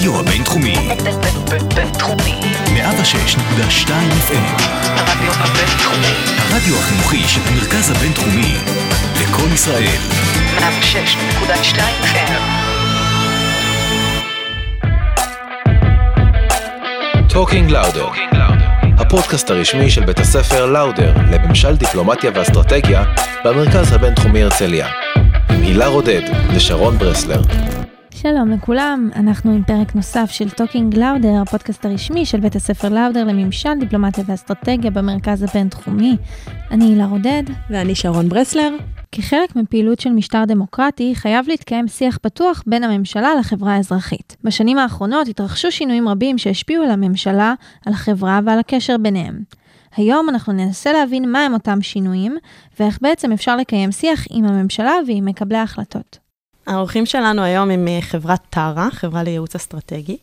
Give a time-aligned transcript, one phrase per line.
[0.00, 0.74] הרדיו הבינתחומי.
[1.74, 2.40] בינתחומי.
[2.66, 3.90] 106.2
[4.28, 4.62] FM.
[4.84, 6.14] הרדיו הבינתחומי.
[6.38, 8.54] הרדיו החינוכי של המרכז הבינתחומי.
[9.20, 9.98] לקום ישראל.
[10.58, 12.40] 106.2 FM.
[17.28, 18.08] Talking Lauder,
[18.98, 23.04] הפודקאסט הרשמי של בית הספר לאודר לממשל דיפלומטיה ואסטרטגיה
[23.44, 24.88] במרכז הבינתחומי הרצליה.
[25.50, 26.22] עם הילה רודד
[26.54, 27.40] ושרון ברסלר.
[28.22, 33.24] שלום לכולם, אנחנו עם פרק נוסף של Talking Lauder, הפודקאסט הרשמי של בית הספר לאודר
[33.24, 36.16] לממשל, דיפלומטיה ואסטרטגיה במרכז הבינתחומי.
[36.70, 37.42] אני הילה רודד.
[37.70, 38.72] ואני שרון ברסלר.
[39.12, 44.36] כחלק מפעילות של משטר דמוקרטי, חייב להתקיים שיח פתוח בין הממשלה לחברה האזרחית.
[44.44, 47.54] בשנים האחרונות התרחשו שינויים רבים שהשפיעו על הממשלה,
[47.86, 49.42] על החברה ועל הקשר ביניהם.
[49.96, 52.36] היום אנחנו ננסה להבין מהם אותם שינויים,
[52.80, 56.29] ואיך בעצם אפשר לקיים שיח עם הממשלה ועם מקבלי ההחלטות.
[56.66, 60.16] האורחים שלנו היום הם חברת טרה, חברה לייעוץ אסטרטגי.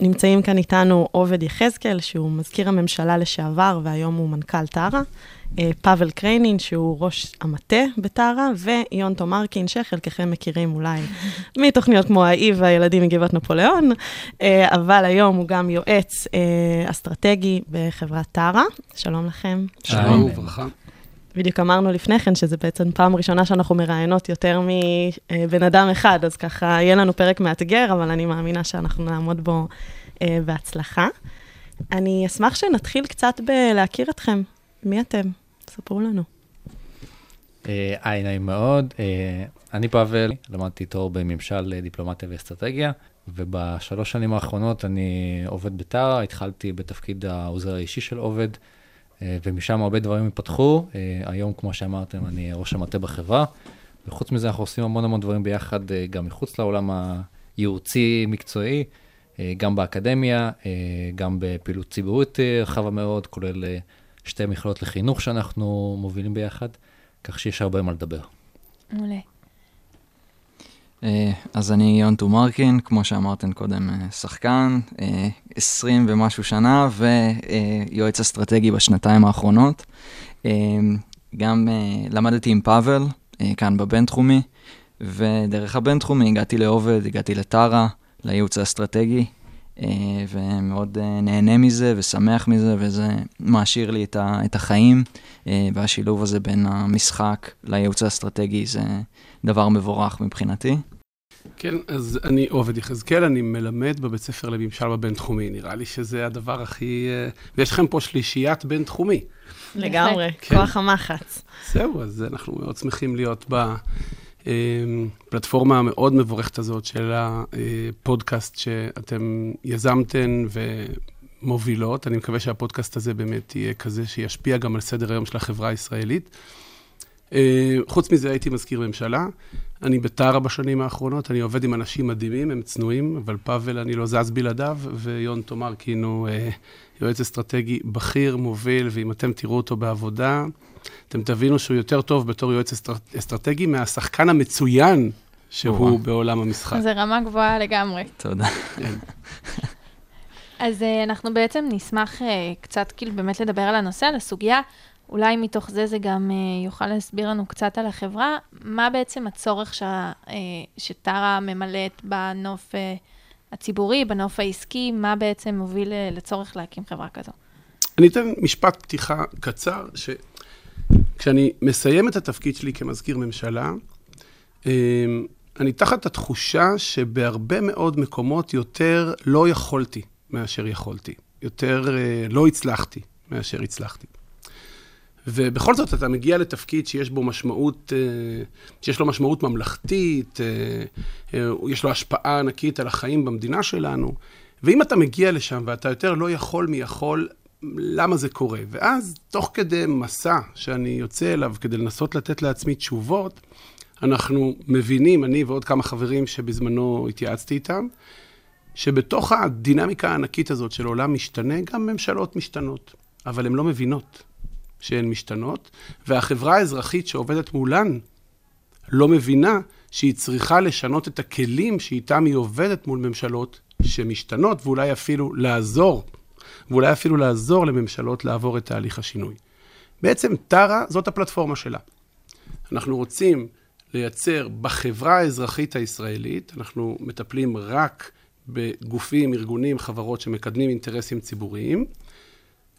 [0.00, 5.00] נמצאים כאן איתנו עובד יחזקאל, שהוא מזכיר הממשלה לשעבר, והיום הוא מנכ"ל טרה.
[5.82, 11.00] פאבל קריינין, שהוא ראש המטה בטרה, ויון תומרקין, שחלקכם מכירים אולי
[11.58, 13.90] מתוכניות כמו האי והילדים מגבעת נפוליאון,
[14.64, 16.26] אבל היום הוא גם יועץ
[16.86, 18.64] אסטרטגי בחברת טרה.
[18.94, 19.66] שלום לכם.
[19.84, 20.66] שלום וברכה.
[21.38, 24.60] בדיוק אמרנו לפני כן, שזה בעצם פעם ראשונה שאנחנו מראיינות יותר
[25.32, 29.68] מבן אדם אחד, אז ככה יהיה לנו פרק מאתגר, אבל אני מאמינה שאנחנו נעמוד בו
[30.22, 31.08] אה, בהצלחה.
[31.92, 34.42] אני אשמח שנתחיל קצת בלהכיר אתכם.
[34.82, 35.20] מי אתם?
[35.70, 36.22] ספרו לנו.
[37.64, 38.94] היי, נעים מאוד.
[38.98, 42.92] אה, אני פאבל, למדתי תואר בממשל דיפלומטיה ואסטרטגיה,
[43.28, 48.48] ובשלוש שנים האחרונות אני עובד בטרה, התחלתי בתפקיד העוזר האישי של עובד.
[49.22, 50.86] ומשם הרבה דברים התפתחו.
[51.24, 53.44] היום, כמו שאמרתם, אני ראש המטה בחברה,
[54.08, 55.80] וחוץ מזה אנחנו עושים המון המון דברים ביחד,
[56.10, 56.90] גם מחוץ לעולם
[57.56, 58.84] הייעוצי-מקצועי,
[59.56, 60.50] גם באקדמיה,
[61.14, 63.64] גם בפעילות ציבורית רחבה מאוד, כולל
[64.24, 66.68] שתי מכללות לחינוך שאנחנו מובילים ביחד,
[67.24, 68.20] כך שיש הרבה מה לדבר.
[68.92, 69.18] מעולה.
[71.54, 74.80] אז אני יונטו מרקין, כמו שאמרתם קודם, שחקן,
[75.54, 79.86] 20 ומשהו שנה, ויועץ אסטרטגי בשנתיים האחרונות.
[81.36, 81.68] גם
[82.10, 83.02] למדתי עם פאבל,
[83.56, 84.42] כאן בבינתחומי,
[85.00, 87.88] ודרך הבינתחומי הגעתי לעובד, הגעתי לטרה,
[88.24, 89.24] לייעוץ האסטרטגי,
[90.28, 93.08] ומאוד נהנה מזה ושמח מזה, וזה
[93.40, 95.04] מעשיר לי את החיים,
[95.46, 98.82] והשילוב הזה בין המשחק לייעוץ האסטרטגי זה
[99.44, 100.76] דבר מבורך מבחינתי.
[101.56, 105.50] כן, אז אני עובד יחזקאל, אני מלמד בבית ספר לממשל בבינתחומי.
[105.50, 107.08] נראה לי שזה הדבר הכי...
[107.58, 109.20] ויש לכם פה שלישיית בינתחומי.
[109.74, 110.56] לגמרי, כן.
[110.56, 111.42] כוח המחץ.
[111.72, 113.44] זהו, אז אנחנו מאוד שמחים להיות
[114.46, 120.44] בפלטפורמה המאוד מבורכת הזאת של הפודקאסט שאתם יזמתן
[121.42, 122.06] ומובילות.
[122.06, 126.30] אני מקווה שהפודקאסט הזה באמת יהיה כזה שישפיע גם על סדר היום של החברה הישראלית.
[127.86, 129.26] חוץ מזה, הייתי מזכיר ממשלה.
[129.82, 134.06] אני בטרה בשנים האחרונות, אני עובד עם אנשים מדהימים, הם צנועים, אבל פאבל, אני לא
[134.06, 136.50] זז בלעדיו, ויון תומרקין הוא אה,
[137.00, 140.46] יועץ אסטרטגי בכיר, מוביל, ואם אתם תראו אותו בעבודה,
[141.08, 142.92] אתם תבינו שהוא יותר טוב בתור יועץ אסטר...
[143.18, 145.10] אסטרטגי מהשחקן המצוין
[145.50, 145.98] שהוא וואו.
[145.98, 146.80] בעולם המשחק.
[146.80, 148.04] זה רמה גבוהה לגמרי.
[148.16, 148.48] תודה.
[148.76, 148.94] כן.
[150.58, 152.24] אז uh, אנחנו בעצם נשמח uh,
[152.60, 154.60] קצת כאילו באמת לדבר על הנושא, על הסוגיה.
[155.08, 158.36] אולי מתוך זה זה גם uh, יוכל להסביר לנו קצת על החברה.
[158.64, 159.82] מה בעצם הצורך ש,
[160.76, 162.74] שטרה ממלאת בנוף
[163.52, 167.32] הציבורי, בנוף העסקי, מה בעצם מוביל לצורך להקים חברה כזו?
[167.98, 169.86] אני אתן משפט פתיחה קצר,
[171.28, 173.72] שכשאני מסיים את התפקיד שלי כמזכיר ממשלה,
[174.62, 174.66] uh,
[175.60, 181.14] אני תחת התחושה שבהרבה מאוד מקומות יותר לא יכולתי מאשר יכולתי.
[181.42, 183.00] יותר uh, לא הצלחתי
[183.30, 184.06] מאשר הצלחתי.
[185.26, 187.92] ובכל זאת אתה מגיע לתפקיד שיש בו משמעות,
[188.82, 190.40] שיש לו משמעות ממלכתית,
[191.68, 194.14] יש לו השפעה ענקית על החיים במדינה שלנו,
[194.62, 197.28] ואם אתה מגיע לשם ואתה יותר לא יכול מי יכול,
[197.76, 198.60] למה זה קורה?
[198.70, 203.40] ואז, תוך כדי מסע שאני יוצא אליו כדי לנסות לתת לעצמי תשובות,
[204.02, 207.86] אנחנו מבינים, אני ועוד כמה חברים שבזמנו התייעצתי איתם,
[208.74, 212.94] שבתוך הדינמיקה הענקית הזאת של עולם משתנה, גם ממשלות משתנות,
[213.26, 214.22] אבל הן לא מבינות.
[214.80, 215.70] שהן משתנות,
[216.08, 217.98] והחברה האזרחית שעובדת מולן
[218.88, 219.60] לא מבינה
[219.90, 226.04] שהיא צריכה לשנות את הכלים שאיתם היא עובדת מול ממשלות שמשתנות, ואולי אפילו לעזור,
[226.70, 229.34] ואולי אפילו לעזור לממשלות לעבור את תהליך השינוי.
[230.02, 231.78] בעצם טרה זאת הפלטפורמה שלה.
[232.72, 233.48] אנחנו רוצים
[233.94, 238.10] לייצר בחברה האזרחית הישראלית, אנחנו מטפלים רק
[238.48, 241.84] בגופים, ארגונים, חברות שמקדמים אינטרסים ציבוריים,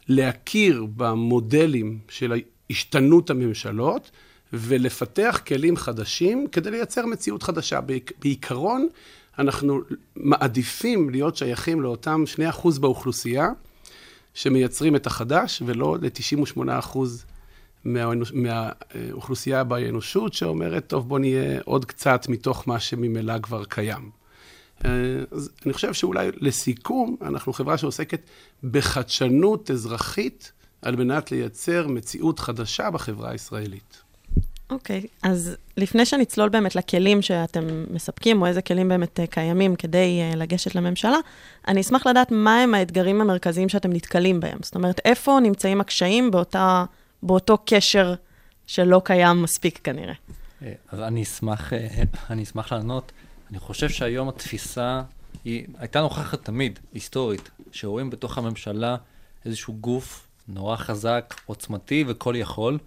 [0.08, 2.40] להכיר במודלים של
[2.70, 4.10] השתנות הממשלות
[4.52, 7.80] ולפתח כלים חדשים כדי לייצר מציאות חדשה.
[8.20, 8.88] בעיקרון,
[9.38, 9.80] אנחנו
[10.16, 13.48] מעדיפים להיות שייכים לאותם 2% באוכלוסייה
[14.34, 16.98] שמייצרים את החדש, ולא ל-98%
[18.32, 24.10] מהאוכלוסייה באנושות שאומרת, טוב, בוא נהיה עוד קצת מתוך מה שממילא כבר קיים.
[24.84, 24.90] אה,
[25.30, 28.20] אז אני חושב שאולי לסיכום, אנחנו חברה שעוסקת
[28.64, 34.02] בחדשנות אזרחית על מנת לייצר מציאות חדשה בחברה הישראלית.
[34.70, 39.76] אוקיי, okay, אז לפני שנצלול באמת לכלים שאתם מספקים, או איזה כלים באמת אה, קיימים
[39.76, 41.16] כדי uh, לגשת לממשלה,
[41.68, 44.58] אני אשמח לדעת מהם האתגרים המרכזיים שאתם נתקלים בהם.
[44.62, 46.84] זאת אומרת, איפה נמצאים הקשיים באותה,
[47.22, 48.14] באותו קשר
[48.66, 50.14] שלא קיים מספיק כנראה?
[50.88, 51.72] אז אני אשמח,
[52.30, 53.12] אני אשמח לענות.
[53.50, 55.02] אני חושב שהיום התפיסה
[55.44, 58.96] היא הייתה נוכחת תמיד, היסטורית, שרואים בתוך הממשלה
[59.44, 62.78] איזשהו גוף נורא חזק, עוצמתי וכל יכול,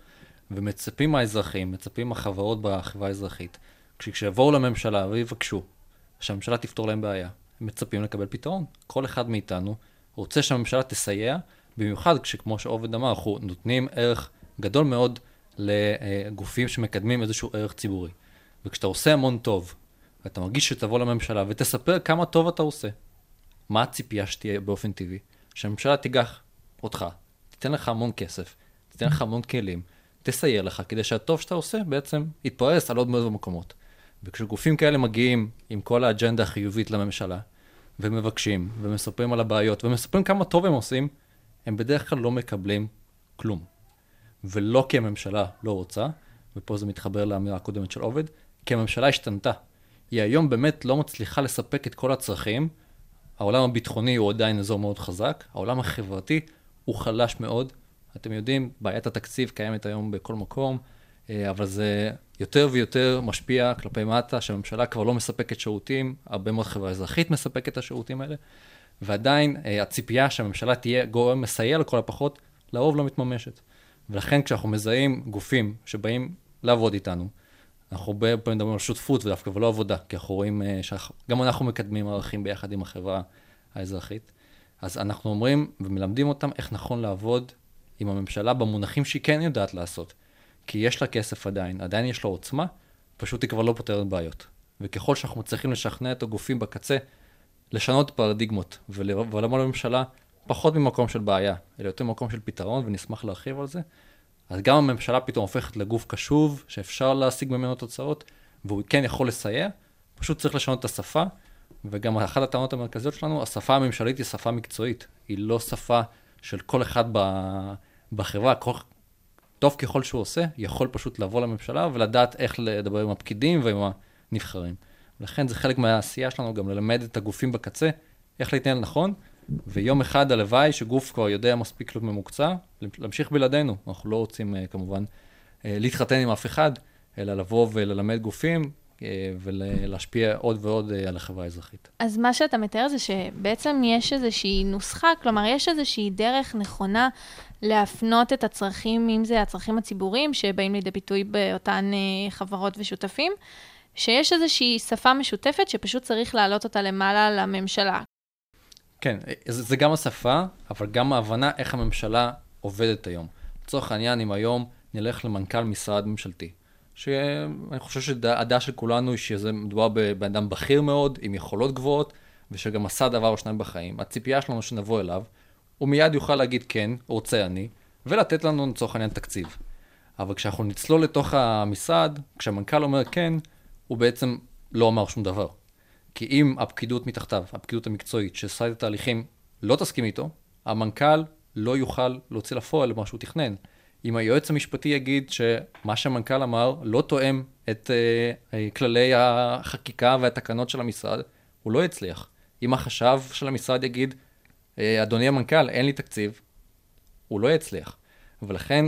[0.55, 3.57] ומצפים מהאזרחים, מצפים מהחברות בחברה האזרחית,
[3.99, 5.63] כשיבואו לממשלה ויבקשו
[6.19, 7.29] שהממשלה תפתור להם בעיה,
[7.61, 8.65] הם מצפים לקבל פתרון.
[8.87, 9.75] כל אחד מאיתנו
[10.15, 11.37] רוצה שהממשלה תסייע,
[11.77, 14.29] במיוחד כשכמו שעובד אמר, אנחנו נותנים ערך
[14.59, 15.19] גדול מאוד
[15.57, 18.11] לגופים שמקדמים איזשהו ערך ציבורי.
[18.65, 19.75] וכשאתה עושה המון טוב,
[20.23, 22.87] ואתה מרגיש שתבוא לממשלה ותספר כמה טוב אתה עושה,
[23.69, 25.19] מה הציפייה שתהיה באופן טבעי?
[25.55, 26.41] שהממשלה תיגח
[26.83, 27.05] אותך,
[27.49, 28.55] תיתן לך המון כסף,
[28.89, 29.81] תיתן לך המון כלים,
[30.23, 33.73] תסייע לך, כדי שהטוב שאתה עושה בעצם יתפרס על עוד מאוד מקומות.
[34.23, 37.39] וכשגופים כאלה מגיעים עם כל האג'נדה החיובית לממשלה,
[37.99, 41.07] ומבקשים, ומספרים על הבעיות, ומספרים כמה טוב הם עושים,
[41.65, 42.87] הם בדרך כלל לא מקבלים
[43.35, 43.63] כלום.
[44.43, 46.07] ולא כי הממשלה לא רוצה,
[46.55, 48.23] ופה זה מתחבר לאמירה הקודמת של עובד,
[48.65, 49.51] כי הממשלה השתנתה.
[50.11, 52.69] היא היום באמת לא מצליחה לספק את כל הצרכים.
[53.39, 56.39] העולם הביטחוני הוא עדיין אזור מאוד חזק, העולם החברתי
[56.85, 57.73] הוא חלש מאוד.
[58.15, 60.77] אתם יודעים, בעיית התקציב קיימת היום בכל מקום,
[61.29, 66.65] אה, אבל זה יותר ויותר משפיע כלפי מטה, שהממשלה כבר לא מספקת שירותים, הרבה מאוד
[66.65, 68.35] חברה אזרחית מספקת את השירותים האלה,
[69.01, 72.39] ועדיין אה, הציפייה שהממשלה תהיה גורם מסייע לכל הפחות,
[72.73, 73.59] לרוב לא מתממשת.
[74.09, 76.33] ולכן כשאנחנו מזהים גופים שבאים
[76.63, 77.27] לעבוד איתנו,
[77.91, 81.65] אנחנו הרבה פעמים מדברים על שותפות ודווקא ולא עבודה, כי אנחנו רואים אה, שגם אנחנו
[81.65, 83.21] מקדמים ערכים ביחד עם החברה
[83.75, 84.31] האזרחית.
[84.81, 87.51] אז אנחנו אומרים ומלמדים אותם איך נכון לעבוד
[87.99, 90.13] עם הממשלה במונחים שהיא כן יודעת לעשות.
[90.67, 92.65] כי יש לה כסף עדיין, עדיין יש לה עוצמה,
[93.17, 94.47] פשוט היא כבר לא פותרת בעיות.
[94.81, 96.97] וככל שאנחנו מצליחים לשכנע את הגופים בקצה,
[97.71, 100.03] לשנות פרדיגמות ולבוא לממשלה
[100.47, 103.81] פחות ממקום של בעיה, אלא יותר ממקום של פתרון, ונשמח להרחיב על זה,
[104.49, 108.23] אז גם הממשלה פתאום הופכת לגוף קשוב, שאפשר להשיג ממנו תוצאות,
[108.65, 109.67] והוא כן יכול לסייע,
[110.15, 111.23] פשוט צריך לשנות את השפה,
[111.85, 116.01] וגם אחת הטענות המרכזיות שלנו, השפה הממשלית היא שפה מקצועית, היא לא שפה
[116.43, 117.05] של כל אחד
[118.13, 118.73] בחברה, כל,
[119.59, 123.77] טוב ככל שהוא עושה, יכול פשוט לבוא לממשלה ולדעת איך לדבר עם הפקידים ועם
[124.31, 124.75] הנבחרים.
[125.19, 127.89] ולכן זה חלק מהעשייה שלנו גם ללמד את הגופים בקצה
[128.39, 129.13] איך להתנהל נכון,
[129.67, 132.53] ויום אחד הלוואי שגוף כבר יודע מספיק ממוקצע,
[132.97, 133.75] להמשיך בלעדינו.
[133.87, 136.71] אנחנו לא רוצים uh, כמובן uh, להתחתן עם אף אחד,
[137.17, 138.71] אלא לבוא וללמד גופים
[139.39, 141.89] ולהשפיע עוד ועוד uh, על החברה האזרחית.
[141.99, 147.09] אז מה שאתה מתאר זה שבעצם יש איזושהי נוסחה, כלומר, יש איזושהי דרך נכונה
[147.61, 153.31] להפנות את הצרכים, אם זה הצרכים הציבוריים שבאים לידי ביטוי באותן uh, חברות ושותפים.
[153.95, 158.01] שיש איזושהי שפה משותפת שפשוט צריך להעלות אותה למעלה לממשלה.
[159.01, 159.17] כן,
[159.47, 162.31] זה, זה גם השפה, אבל גם ההבנה איך הממשלה
[162.61, 163.27] עובדת היום.
[163.63, 166.51] לצורך העניין, אם היום נלך למנכ"ל משרד ממשלתי,
[166.95, 172.13] שאני חושב שהדעה של כולנו היא שזה מדובר בבן אדם בכיר מאוד, עם יכולות גבוהות,
[172.51, 173.99] ושגם עשה דבר או שניים בחיים.
[173.99, 175.23] הציפייה שלנו שנבוא אליו,
[175.77, 177.67] הוא מיד יוכל להגיד כן, רוצה אני,
[178.05, 179.57] ולתת לנו לצורך העניין תקציב.
[180.19, 183.33] אבל כשאנחנו נצלול לתוך המשרד, כשהמנכ"ל אומר כן,
[183.87, 184.37] הוא בעצם
[184.71, 185.47] לא אמר שום דבר.
[186.15, 189.25] כי אם הפקידות מתחתיו, הפקידות המקצועית שעושה את התהליכים,
[189.61, 190.29] לא תסכים איתו,
[190.65, 191.23] המנכ"ל
[191.55, 193.55] לא יוכל להוציא לפועל מה שהוא תכנן.
[194.05, 197.91] אם היועץ המשפטי יגיד שמה שהמנכ"ל אמר לא תואם את
[198.51, 201.19] uh, כללי החקיקה והתקנות של המשרד,
[201.63, 202.29] הוא לא יצליח.
[202.61, 204.15] אם החשב של המשרד יגיד,
[204.79, 206.41] אה, אדוני המנכ"ל, אין לי תקציב,
[207.27, 207.97] הוא לא יצליח.
[208.47, 208.85] ולכן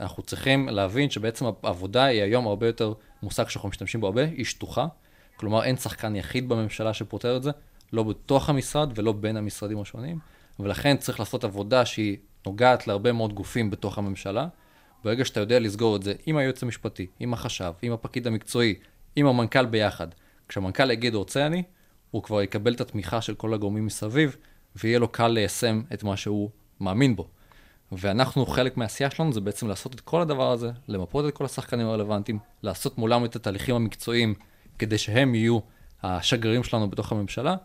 [0.00, 4.44] אנחנו צריכים להבין שבעצם העבודה היא היום הרבה יותר מושג שאנחנו משתמשים בו הרבה, היא
[4.44, 4.86] שטוחה.
[5.36, 7.50] כלומר, אין שחקן יחיד בממשלה שפותר את זה,
[7.92, 10.18] לא בתוך המשרד ולא בין המשרדים השונים,
[10.60, 14.48] ולכן צריך לעשות עבודה שהיא נוגעת להרבה מאוד גופים בתוך הממשלה.
[15.04, 18.74] ברגע שאתה יודע לסגור את זה עם היועץ המשפטי, עם החשב, עם הפקיד המקצועי,
[19.16, 20.08] עם המנכ"ל ביחד,
[20.48, 21.62] כשהמנכ"ל יגיד רוצה אני,
[22.10, 24.36] הוא כבר יקבל את התמיכה של כל הגורמים מסביב,
[24.76, 26.50] ויהיה לו קל ליישם את מה שהוא
[26.80, 27.28] מאמין בו.
[27.92, 31.86] ואנחנו, חלק מהעשייה שלנו זה בעצם לעשות את כל הדבר הזה, למפות את כל השחקנים
[31.86, 34.34] הרלוונטיים, לעשות מולם את התהליכים המקצועיים,
[34.78, 35.58] כדי שהם יהיו
[36.02, 37.56] השגרירים שלנו בתוך הממשלה,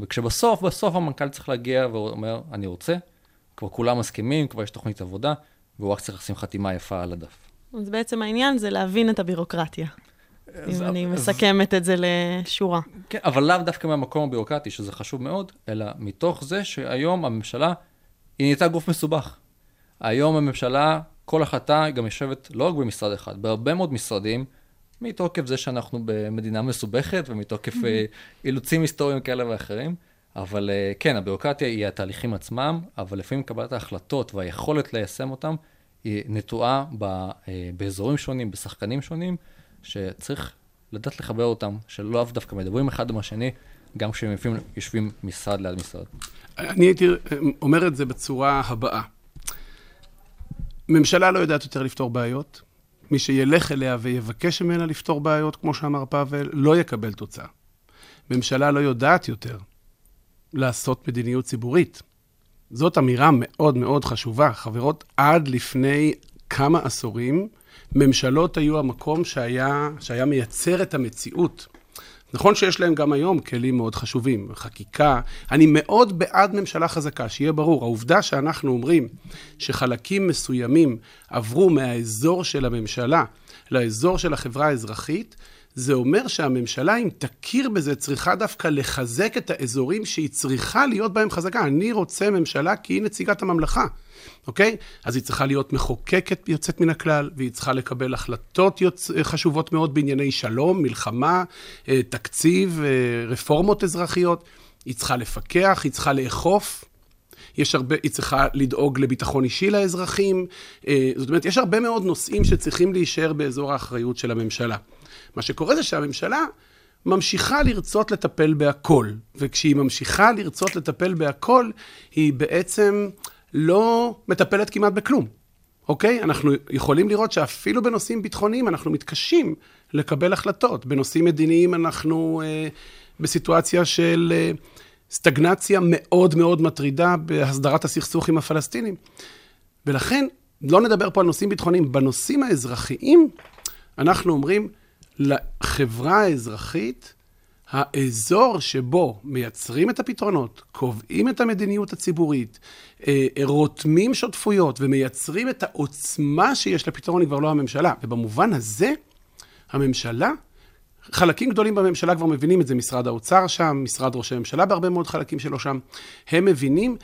[0.00, 2.96] וכשבסוף, בסוף המנכ"ל צריך להגיע ואומר, אני רוצה,
[3.56, 5.34] כבר כולם מסכימים, כבר יש תוכנית עבודה,
[5.78, 7.36] והוא רק צריך לשים חתימה יפה על הדף.
[7.80, 9.86] אז בעצם העניין זה להבין את הבירוקרטיה,
[10.48, 12.80] אם אז- אני אז- מסכמת את זה לשורה.
[13.08, 17.72] כן, אבל לאו דווקא מהמקום הביורוקרטי, שזה חשוב מאוד, אלא מתוך זה שהיום הממשלה,
[18.38, 19.36] היא נהייתה גוף מסובך.
[20.00, 24.44] היום הממשלה, כל החלטה גם יושבת לא רק במשרד אחד, בהרבה מאוד משרדים,
[25.00, 28.04] מתוקף זה שאנחנו במדינה מסובכת ומתוקף אה,
[28.44, 29.94] אילוצים היסטוריים כאלה ואחרים.
[30.36, 35.54] אבל אה, כן, הביורוקרטיה היא התהליכים עצמם, אבל לפעמים קבלת ההחלטות והיכולת ליישם אותם
[36.04, 37.30] היא נטועה ב, אה,
[37.76, 39.36] באזורים שונים, בשחקנים שונים,
[39.82, 40.52] שצריך
[40.92, 43.50] לדעת לחבר אותם, שלאו דווקא מדברים אחד עם השני,
[43.96, 46.04] גם כשהם יושבים, יושבים משרד ליד משרד.
[46.58, 47.08] אני הייתי
[47.62, 49.02] אומר את זה בצורה הבאה.
[50.88, 52.62] ממשלה לא יודעת יותר לפתור בעיות.
[53.10, 57.46] מי שילך אליה ויבקש ממנה לפתור בעיות, כמו שאמר פאבל, לא יקבל תוצאה.
[58.30, 59.58] ממשלה לא יודעת יותר
[60.54, 62.02] לעשות מדיניות ציבורית.
[62.70, 64.52] זאת אמירה מאוד מאוד חשובה.
[64.52, 66.12] חברות, עד לפני
[66.50, 67.48] כמה עשורים,
[67.94, 71.66] ממשלות היו המקום שהיה, שהיה מייצר את המציאות.
[72.34, 75.20] נכון שיש להם גם היום כלים מאוד חשובים, חקיקה.
[75.52, 77.82] אני מאוד בעד ממשלה חזקה, שיהיה ברור.
[77.82, 79.08] העובדה שאנחנו אומרים
[79.58, 80.96] שחלקים מסוימים
[81.28, 83.24] עברו מהאזור של הממשלה
[83.70, 85.36] לאזור של החברה האזרחית,
[85.74, 91.30] זה אומר שהממשלה, אם תכיר בזה, צריכה דווקא לחזק את האזורים שהיא צריכה להיות בהם
[91.30, 91.60] חזקה.
[91.64, 93.86] אני רוצה ממשלה כי היא נציגת הממלכה,
[94.46, 94.76] אוקיי?
[95.04, 99.10] אז היא צריכה להיות מחוקקת יוצאת מן הכלל, והיא צריכה לקבל החלטות יוצ...
[99.22, 101.44] חשובות מאוד בענייני שלום, מלחמה,
[101.88, 104.44] אה, תקציב, אה, רפורמות אזרחיות.
[104.84, 106.84] היא צריכה לפקח, היא צריכה לאכוף.
[107.58, 110.46] יש הרבה, היא צריכה לדאוג לביטחון אישי לאזרחים.
[110.88, 114.76] אה, זאת אומרת, יש הרבה מאוד נושאים שצריכים להישאר באזור האחריות של הממשלה.
[115.36, 116.44] מה שקורה זה שהממשלה
[117.06, 121.70] ממשיכה לרצות לטפל בהכל, וכשהיא ממשיכה לרצות לטפל בהכל,
[122.14, 123.08] היא בעצם
[123.54, 125.26] לא מטפלת כמעט בכלום,
[125.88, 126.22] אוקיי?
[126.22, 129.54] אנחנו יכולים לראות שאפילו בנושאים ביטחוניים אנחנו מתקשים
[129.92, 130.86] לקבל החלטות.
[130.86, 132.68] בנושאים מדיניים אנחנו אה,
[133.20, 134.50] בסיטואציה של אה,
[135.10, 138.94] סטגנציה מאוד מאוד מטרידה בהסדרת הסכסוך עם הפלסטינים.
[139.86, 140.26] ולכן,
[140.62, 141.92] לא נדבר פה על נושאים ביטחוניים.
[141.92, 143.28] בנושאים האזרחיים,
[143.98, 144.68] אנחנו אומרים,
[145.18, 147.14] לחברה האזרחית,
[147.70, 152.58] האזור שבו מייצרים את הפתרונות, קובעים את המדיניות הציבורית,
[153.06, 157.92] אה, רותמים שותפויות ומייצרים את העוצמה שיש לפתרון, היא כבר לא הממשלה.
[158.02, 158.92] ובמובן הזה,
[159.70, 160.30] הממשלה,
[161.02, 165.06] חלקים גדולים בממשלה כבר מבינים את זה, משרד האוצר שם, משרד ראש הממשלה בהרבה מאוד
[165.06, 165.78] חלקים שלו שם,
[166.28, 166.96] הם מבינים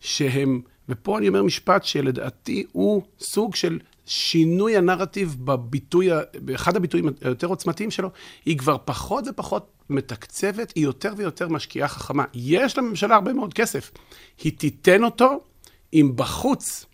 [0.00, 3.78] שהם, ופה אני אומר משפט שלדעתי הוא סוג של
[4.08, 6.08] שינוי הנרטיב בביטוי,
[6.40, 8.10] באחד הביטויים היותר עוצמתיים שלו,
[8.44, 12.24] היא כבר פחות ופחות מתקצבת, היא יותר ויותר משקיעה חכמה.
[12.34, 13.90] יש לממשלה הרבה מאוד כסף.
[14.42, 15.40] היא תיתן אותו
[15.94, 16.86] אם בחוץ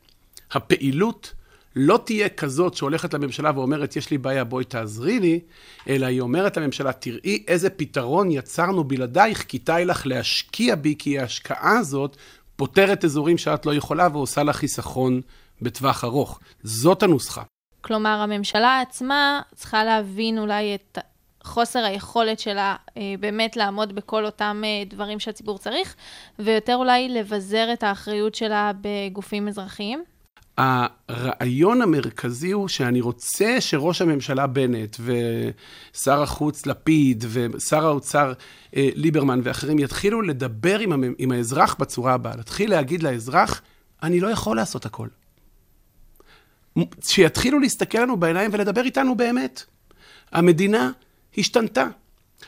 [0.53, 1.33] הפעילות
[1.77, 5.41] לא תהיה כזאת שהולכת לממשלה ואומרת, יש לי בעיה, בואי תעזרי לי,
[5.89, 11.79] אלא היא אומרת לממשלה, תראי איזה פתרון יצרנו בלעדייך, כדאי לך להשקיע בי, כי ההשקעה
[11.79, 12.17] הזאת
[12.57, 15.21] פותרת אזורים שאת לא יכולה ועושה לך חיסכון
[15.63, 16.41] בטווח ארוך.
[16.63, 17.43] זאת הנוסחה.
[17.81, 20.99] כלומר, הממשלה עצמה צריכה להבין אולי את
[21.45, 25.95] חוסר היכולת שלה אה, באמת לעמוד בכל אותם אה, דברים שהציבור צריך,
[26.39, 30.05] ויותר אולי לבזר את האחריות שלה בגופים אזרחיים.
[30.59, 38.33] הרעיון המרכזי הוא שאני רוצה שראש הממשלה בנט ושר החוץ לפיד ושר האוצר
[38.77, 43.63] אה, ליברמן ואחרים יתחילו לדבר עם, עם האזרח בצורה הבאה, להתחיל להגיד לאזרח,
[44.03, 45.09] אני לא יכול לעשות הכל.
[47.01, 49.65] שיתחילו להסתכל לנו בעיניים ולדבר איתנו באמת.
[50.33, 50.91] המדינה
[51.39, 51.87] השתנתה.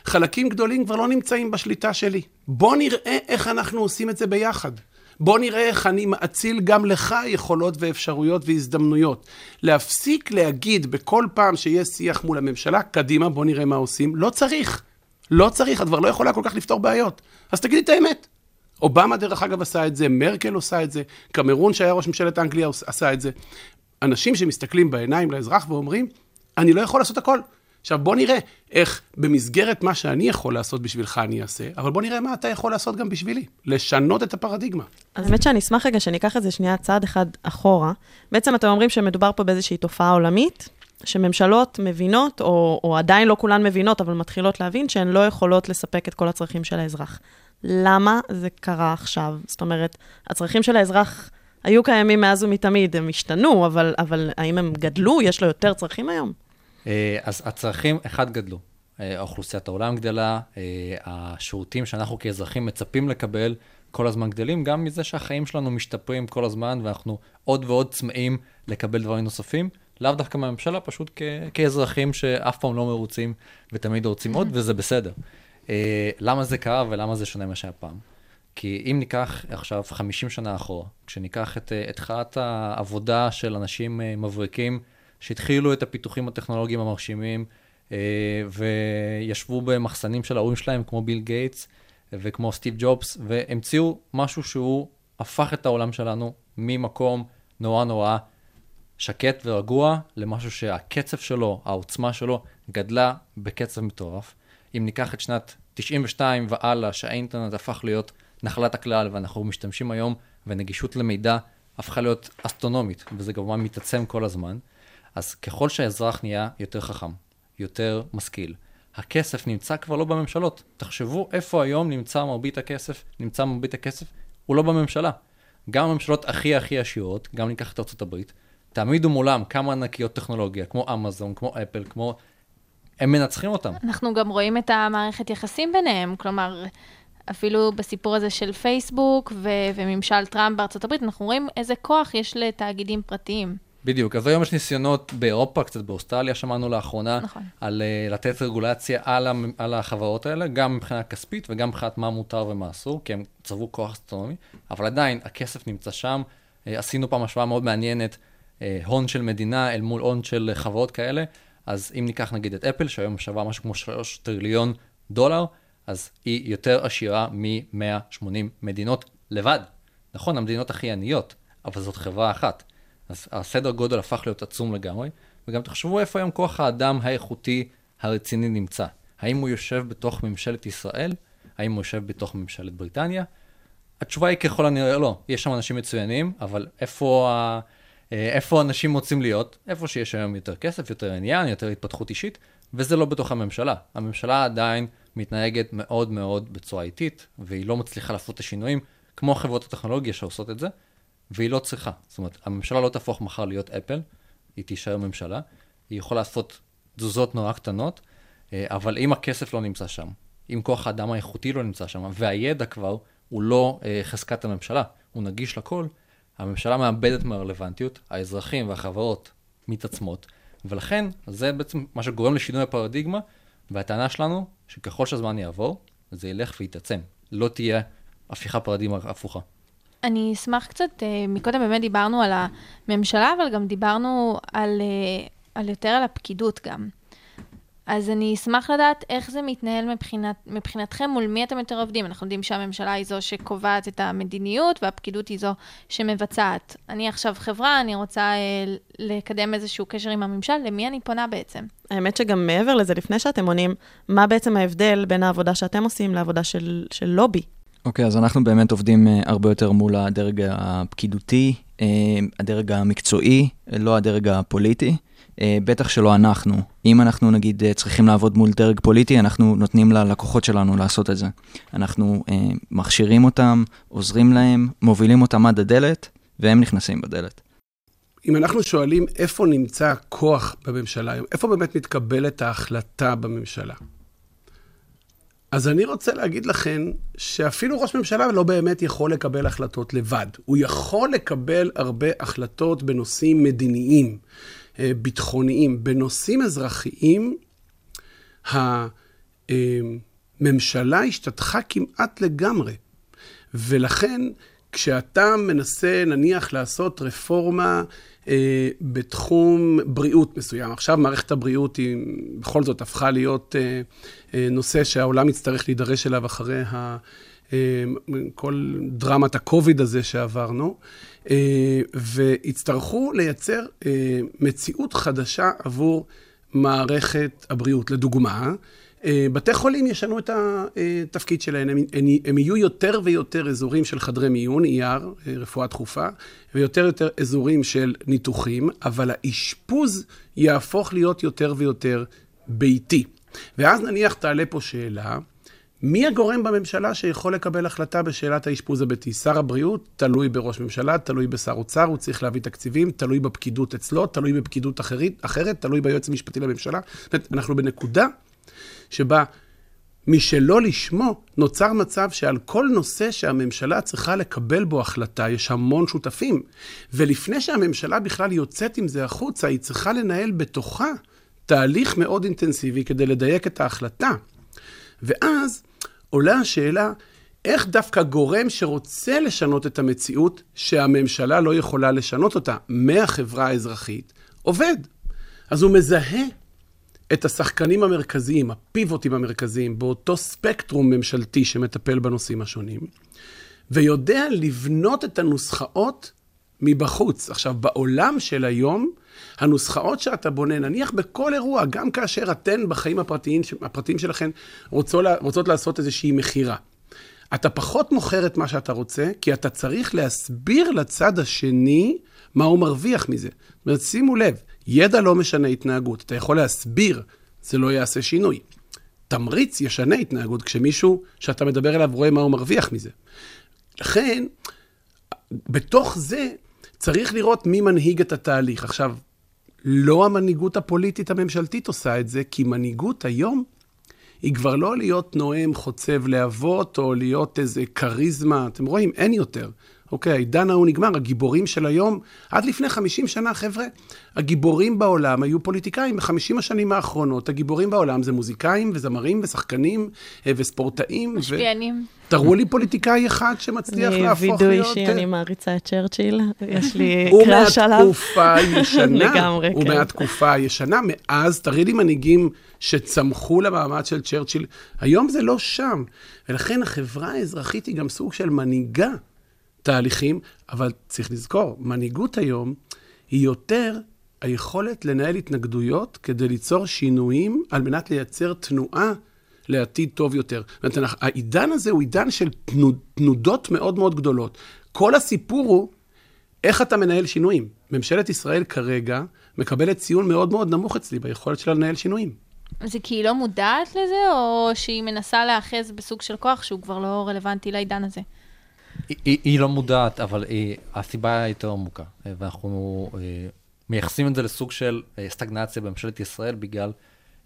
[0.05, 2.21] חלקים גדולים כבר לא נמצאים בשליטה שלי.
[2.47, 4.71] בוא נראה איך אנחנו עושים את זה ביחד.
[5.19, 9.25] בוא נראה איך אני מאציל גם לך יכולות ואפשרויות והזדמנויות.
[9.63, 14.15] להפסיק להגיד בכל פעם שיש שיח מול הממשלה, קדימה, בוא נראה מה עושים.
[14.15, 14.81] לא צריך.
[15.31, 17.21] לא צריך, את כבר לא יכולה כל כך לפתור בעיות.
[17.51, 18.27] אז תגידי את האמת.
[18.81, 22.69] אובמה, דרך אגב, עשה את זה, מרקל עושה את זה, קמרון, שהיה ראש ממשלת אנגליה,
[22.85, 23.31] עשה את זה.
[24.01, 26.07] אנשים שמסתכלים בעיניים לאזרח ואומרים,
[26.57, 27.39] אני לא יכול לעשות הכל.
[27.81, 28.37] עכשיו, בוא נראה
[28.71, 32.71] איך במסגרת מה שאני יכול לעשות בשבילך אני אעשה, אבל בוא נראה מה אתה יכול
[32.71, 33.45] לעשות גם בשבילי.
[33.65, 34.83] לשנות את הפרדיגמה.
[35.15, 37.93] אז האמת שאני אשמח רגע שאני אקח את זה שנייה צעד אחד אחורה.
[38.31, 40.69] בעצם אתם אומרים שמדובר פה באיזושהי תופעה עולמית,
[41.03, 46.07] שממשלות מבינות, או, או עדיין לא כולן מבינות, אבל מתחילות להבין שהן לא יכולות לספק
[46.07, 47.19] את כל הצרכים של האזרח.
[47.63, 49.35] למה זה קרה עכשיו?
[49.47, 49.97] זאת אומרת,
[50.29, 51.29] הצרכים של האזרח
[51.63, 55.21] היו קיימים מאז ומתמיד, הם השתנו, אבל, אבל האם הם גדלו?
[55.21, 56.33] יש לו יותר צרכים היום?
[56.87, 58.59] אה, אז הצרכים, אחד, גדלו.
[58.99, 60.63] אה, אוכלוסיית העולם גדלה, אה,
[61.05, 63.55] השירותים שאנחנו כאזרחים מצפים לקבל
[63.91, 68.37] כל הזמן גדלים, גם מזה שהחיים שלנו משתפרים כל הזמן, ואנחנו עוד ועוד צמאים
[68.67, 69.69] לקבל דברים נוספים.
[70.01, 71.21] לאו דווקא מהממשלה, פשוט כ-
[71.53, 73.33] כאזרחים שאף פעם לא מרוצים
[73.73, 75.11] ותמיד רוצים עוד, וזה בסדר.
[76.19, 77.97] למה זה קרה ולמה זה שונה ממה שהיה פעם?
[78.59, 84.15] כי אם ניקח עכשיו 50 שנה אחורה, כשניקח את אה, התחלת העבודה של אנשים אה,
[84.15, 84.79] מבריקים,
[85.19, 87.45] שהתחילו את הפיתוחים הטכנולוגיים המרשימים,
[87.91, 87.97] אה,
[88.49, 91.67] וישבו במחסנים של ההורים שלהם, כמו ביל גייטס
[92.13, 94.87] וכמו סטיב ג'ובס, והמציאו משהו שהוא
[95.19, 97.23] הפך את העולם שלנו ממקום
[97.59, 98.17] נורא נורא
[98.97, 104.35] שקט ורגוע למשהו שהקצב שלו, העוצמה שלו, גדלה בקצב מטורף.
[104.77, 108.11] אם ניקח את שנת 92 והלאה, שהאינטרנט הפך להיות
[108.43, 110.15] נחלת הכלל, ואנחנו משתמשים היום,
[110.47, 111.37] ונגישות למידע
[111.77, 114.57] הפכה להיות אסטרונומית, וזה כמובן מתעצם כל הזמן,
[115.15, 117.11] אז ככל שהאזרח נהיה יותר חכם,
[117.59, 118.53] יותר משכיל,
[118.95, 120.63] הכסף נמצא כבר לא בממשלות.
[120.77, 124.07] תחשבו איפה היום נמצא מרבית הכסף, נמצא מרבית הכסף,
[124.45, 125.11] הוא לא בממשלה.
[125.69, 128.33] גם הממשלות הכי הכי עשירות, גם ניקח את הברית,
[128.73, 132.17] תעמידו מולם כמה ענקיות טכנולוגיה, כמו אמזון, כמו אפל, כמו...
[132.99, 133.73] הם מנצחים אותם.
[133.83, 136.63] אנחנו גם רואים את המערכת יחסים ביניהם, כלומר,
[137.31, 142.37] אפילו בסיפור הזה של פייסבוק ו- וממשל טראמפ בארצות הברית, אנחנו רואים איזה כוח יש
[142.37, 143.57] לתאגידים פרטיים.
[143.85, 147.43] בדיוק, אז היום יש ניסיונות באירופה, קצת באוסטרליה, שמענו לאחרונה, נכון.
[147.61, 152.09] על uh, לתת רגולציה על, המ- על החברות האלה, גם מבחינה כספית וגם מבחינת מה
[152.09, 154.35] מותר ומה אסור, כי הם צברו כוח אסטרונומי,
[154.71, 156.21] אבל עדיין הכסף נמצא שם.
[156.65, 158.17] Uh, עשינו פעם השוואה מאוד מעניינת,
[158.59, 161.23] uh, הון של מדינה אל מול הון של uh, חברות כאלה,
[161.65, 164.73] אז אם ניקח נגיד את אפל, שהיום שווה משהו כמו 3 טריליון
[165.11, 165.45] דולר,
[165.87, 168.25] אז היא יותר עשירה מ-180
[168.61, 169.59] מדינות לבד.
[170.13, 171.35] נכון, המדינות הכי עניות,
[171.65, 172.63] אבל זאת חברה אחת.
[173.09, 175.09] אז הסדר גודל הפך להיות עצום לגמרי,
[175.47, 177.67] וגם תחשבו איפה היום כוח האדם האיכותי
[178.01, 178.85] הרציני נמצא.
[179.19, 181.13] האם הוא יושב בתוך ממשלת ישראל?
[181.57, 183.23] האם הוא יושב בתוך ממשלת בריטניה?
[184.01, 185.19] התשובה היא ככל הנראה לא.
[185.29, 187.59] יש שם אנשים מצוינים, אבל איפה, ה...
[188.13, 189.57] אה, איפה אנשים רוצים להיות?
[189.67, 192.37] איפה שיש היום יותר כסף, יותר עניין, יותר התפתחות אישית,
[192.73, 193.75] וזה לא בתוך הממשלה.
[193.95, 198.79] הממשלה עדיין מתנהגת מאוד מאוד בצורה איטית, והיא לא מצליחה לעשות את השינויים,
[199.17, 200.67] כמו חברות הטכנולוגיה שעושות את זה,
[201.31, 201.91] והיא לא צריכה.
[202.07, 204.01] זאת אומרת, הממשלה לא תהפוך מחר להיות אפל,
[204.55, 205.39] היא תישאר ממשלה,
[205.89, 206.59] היא יכולה לעשות
[206.95, 208.01] תזוזות נורא קטנות,
[208.53, 210.07] אה, אבל אם הכסף לא נמצא שם,
[210.49, 212.97] אם כוח האדם האיכותי לא נמצא שם, והידע כבר
[213.29, 215.87] הוא לא אה, חזקת הממשלה, הוא נגיש לכל,
[216.37, 219.31] הממשלה מאבדת מהרלוונטיות, האזרחים והחברות
[219.67, 220.27] מתעצמות,
[220.65, 223.19] ולכן זה בעצם מה שגורם לשינוי הפרדיגמה,
[223.71, 226.99] והטענה שלנו, שככל שהזמן יעבור, זה ילך ויתעצם.
[227.31, 227.81] לא תהיה
[228.29, 229.39] הפיכה פרדיגמה הפוכה.
[230.03, 232.31] אני אשמח קצת, אה, מקודם באמת דיברנו על
[232.87, 236.89] הממשלה, אבל גם דיברנו על, אה, על יותר על הפקידות גם.
[237.87, 242.05] אז אני אשמח לדעת איך זה מתנהל מבחינת, מבחינתכם, מול מי אתם יותר עובדים.
[242.05, 245.53] אנחנו יודעים שהממשלה היא זו שקובעת את המדיניות, והפקידות היא זו
[245.89, 246.75] שמבצעת.
[246.89, 251.63] אני עכשיו חברה, אני רוצה אה, לקדם איזשהו קשר עם הממשל, למי אני פונה בעצם?
[251.91, 253.75] האמת שגם מעבר לזה, לפני שאתם עונים,
[254.07, 257.41] מה בעצם ההבדל בין העבודה שאתם עושים לעבודה של, של לובי?
[257.85, 261.87] אוקיי, אז אנחנו באמת עובדים אה, הרבה יותר מול הדרג הפקידותי, אה,
[262.39, 264.95] הדרג המקצועי, לא הדרג הפוליטי.
[265.41, 266.61] אה, בטח שלא אנחנו.
[266.85, 271.17] אם אנחנו נגיד אה, צריכים לעבוד מול דרג פוליטי, אנחנו נותנים ללקוחות שלנו לעשות את
[271.17, 271.25] זה.
[271.73, 272.35] אנחנו אה,
[272.71, 277.41] מכשירים אותם, עוזרים להם, מובילים אותם עד הדלת, והם נכנסים בדלת.
[278.27, 283.73] אם אנחנו שואלים איפה נמצא הכוח בממשלה היום, איפה באמת מתקבלת ההחלטה בממשלה?
[285.51, 290.27] אז אני רוצה להגיד לכם שאפילו ראש ממשלה לא באמת יכול לקבל החלטות לבד.
[290.45, 294.17] הוא יכול לקבל הרבה החלטות בנושאים מדיניים,
[294.79, 295.83] ביטחוניים.
[295.83, 297.37] בנושאים אזרחיים,
[300.39, 302.75] הממשלה השתתחה כמעט לגמרי.
[303.53, 304.21] ולכן,
[304.71, 307.83] כשאתה מנסה, נניח, לעשות רפורמה
[308.27, 311.97] אה, בתחום בריאות מסוים, עכשיו מערכת הבריאות היא
[312.39, 313.81] בכל זאת הפכה להיות אה,
[314.33, 316.97] אה, נושא שהעולם יצטרך להידרש אליו אחרי ה,
[317.53, 317.83] אה,
[318.35, 320.75] כל דרמת הקוביד הזה שעברנו, אה,
[321.93, 326.05] ויצטרכו לייצר אה, מציאות חדשה עבור
[326.53, 327.91] מערכת הבריאות.
[327.91, 328.53] לדוגמה,
[329.05, 333.99] אה, בתי חולים ישנו את התפקיד שלהם, הם, הם, הם יהיו יותר ויותר אזורים של
[333.99, 336.07] חדרי מיון, ER, אה, רפואה דחופה,
[336.55, 340.05] ויותר ויותר אזורים של ניתוחים, אבל האשפוז
[340.37, 342.03] יהפוך להיות יותר ויותר
[342.47, 343.03] ביתי.
[343.57, 345.19] ואז נניח תעלה פה שאלה,
[345.81, 349.13] מי הגורם בממשלה שיכול לקבל החלטה בשאלת האשפוז הביתי?
[349.13, 354.07] שר הבריאות תלוי בראש ממשלה, תלוי בשר אוצר, הוא צריך להביא תקציבים, תלוי בפקידות אצלו,
[354.07, 356.79] תלוי בפקידות אחרת, אחרת תלוי ביועץ המשפטי לממשלה.
[357.03, 358.07] זאת אומרת, אנחנו בנקודה
[358.89, 359.23] שבה
[360.07, 366.41] משלא לשמו נוצר מצב שעל כל נושא שהממשלה צריכה לקבל בו החלטה, יש המון שותפים.
[366.93, 370.91] ולפני שהממשלה בכלל יוצאת עם זה החוצה, היא צריכה לנהל בתוכה
[371.45, 374.11] תהליך מאוד אינטנסיבי כדי לדייק את ההחלטה.
[375.03, 375.63] ואז
[376.09, 376.91] עולה השאלה,
[377.45, 384.75] איך דווקא גורם שרוצה לשנות את המציאות, שהממשלה לא יכולה לשנות אותה, מהחברה האזרחית, עובד.
[385.49, 386.23] אז הוא מזהה
[387.13, 392.81] את השחקנים המרכזיים, הפיבוטים המרכזיים, באותו ספקטרום ממשלתי שמטפל בנושאים השונים,
[393.71, 396.11] ויודע לבנות את הנוסחאות
[396.61, 397.29] מבחוץ.
[397.29, 398.91] עכשיו, בעולם של היום,
[399.39, 404.29] הנוסחאות שאתה בונה, נניח בכל אירוע, גם כאשר אתן בחיים הפרטיים, הפרטיים שלכם
[404.69, 406.55] רוצות, רוצות לעשות איזושהי מכירה.
[407.33, 411.97] אתה פחות מוכר את מה שאתה רוצה, כי אתה צריך להסביר לצד השני
[412.35, 413.29] מה הוא מרוויח מזה.
[413.29, 414.35] זאת אומרת, שימו לב,
[414.67, 416.01] ידע לא משנה התנהגות.
[416.01, 417.01] אתה יכול להסביר,
[417.43, 418.39] זה לא יעשה שינוי.
[419.07, 422.89] תמריץ ישנה התנהגות כשמישהו שאתה מדבר אליו רואה מה הוא מרוויח מזה.
[423.81, 424.25] לכן,
[425.31, 426.29] בתוך זה
[426.77, 428.63] צריך לראות מי מנהיג את התהליך.
[428.63, 428.95] עכשיו,
[429.69, 433.43] לא המנהיגות הפוליטית הממשלתית עושה את זה, כי מנהיגות היום
[434.21, 438.47] היא כבר לא להיות נואם חוצב להבות, או להיות איזה כריזמה.
[438.47, 439.49] אתם רואים, אין יותר.
[439.91, 441.99] אוקיי, העידן ההוא נגמר, הגיבורים של היום,
[442.31, 443.65] עד לפני 50 שנה, חבר'ה,
[444.15, 445.97] הגיבורים בעולם היו פוליטיקאים.
[445.97, 449.89] בחמישים השנים האחרונות, הגיבורים בעולם זה מוזיקאים וזמרים ושחקנים
[450.27, 451.15] אה, וספורטאים.
[451.15, 451.85] משפיענים.
[451.93, 451.97] ו...
[452.09, 454.41] תראו לי פוליטיקאי אחד שמצליח להפוך להיות...
[454.41, 457.79] וידוי אישי, אני מעריצה את צ'רצ'יל, יש לי קראש עליו.
[457.79, 459.05] הוא מהתקופה הישנה.
[459.11, 459.67] לגמרי, הוא כן.
[459.67, 460.79] מהתקופה הישנה.
[460.83, 464.45] מאז, תראי לי מנהיגים שצמחו למעמד של צ'רצ'יל.
[464.81, 465.83] היום זה לא שם.
[466.29, 468.89] ולכן החברה האזרחית היא גם סוג של מנהיגה.
[469.67, 470.19] תהליכים,
[470.51, 472.53] אבל צריך לזכור, מנהיגות היום
[473.09, 473.77] היא יותר
[474.21, 478.93] היכולת לנהל התנגדויות כדי ליצור שינויים על מנת לייצר תנועה
[479.49, 480.41] לעתיד טוב יותר.
[480.63, 484.37] זאת אומרת, העידן הזה הוא עידן של תנוד, תנודות מאוד מאוד גדולות.
[484.71, 485.69] כל הסיפור הוא
[486.43, 487.47] איך אתה מנהל שינויים.
[487.71, 489.01] ממשלת ישראל כרגע
[489.37, 492.13] מקבלת ציון מאוד מאוד נמוך אצלי ביכולת שלה לנהל שינויים.
[492.63, 496.79] זה כי היא לא מודעת לזה, או שהיא מנסה להאחז בסוג של כוח שהוא כבר
[496.79, 498.01] לא רלוונטי לעידן הזה?
[498.89, 501.83] היא, היא, לא מודעת, אבל היא, הסיבה היא יותר עמוקה.
[502.05, 502.99] ואנחנו אה,
[503.69, 506.71] מייחסים את זה לסוג של אה, סטגנציה בממשלת ישראל בגלל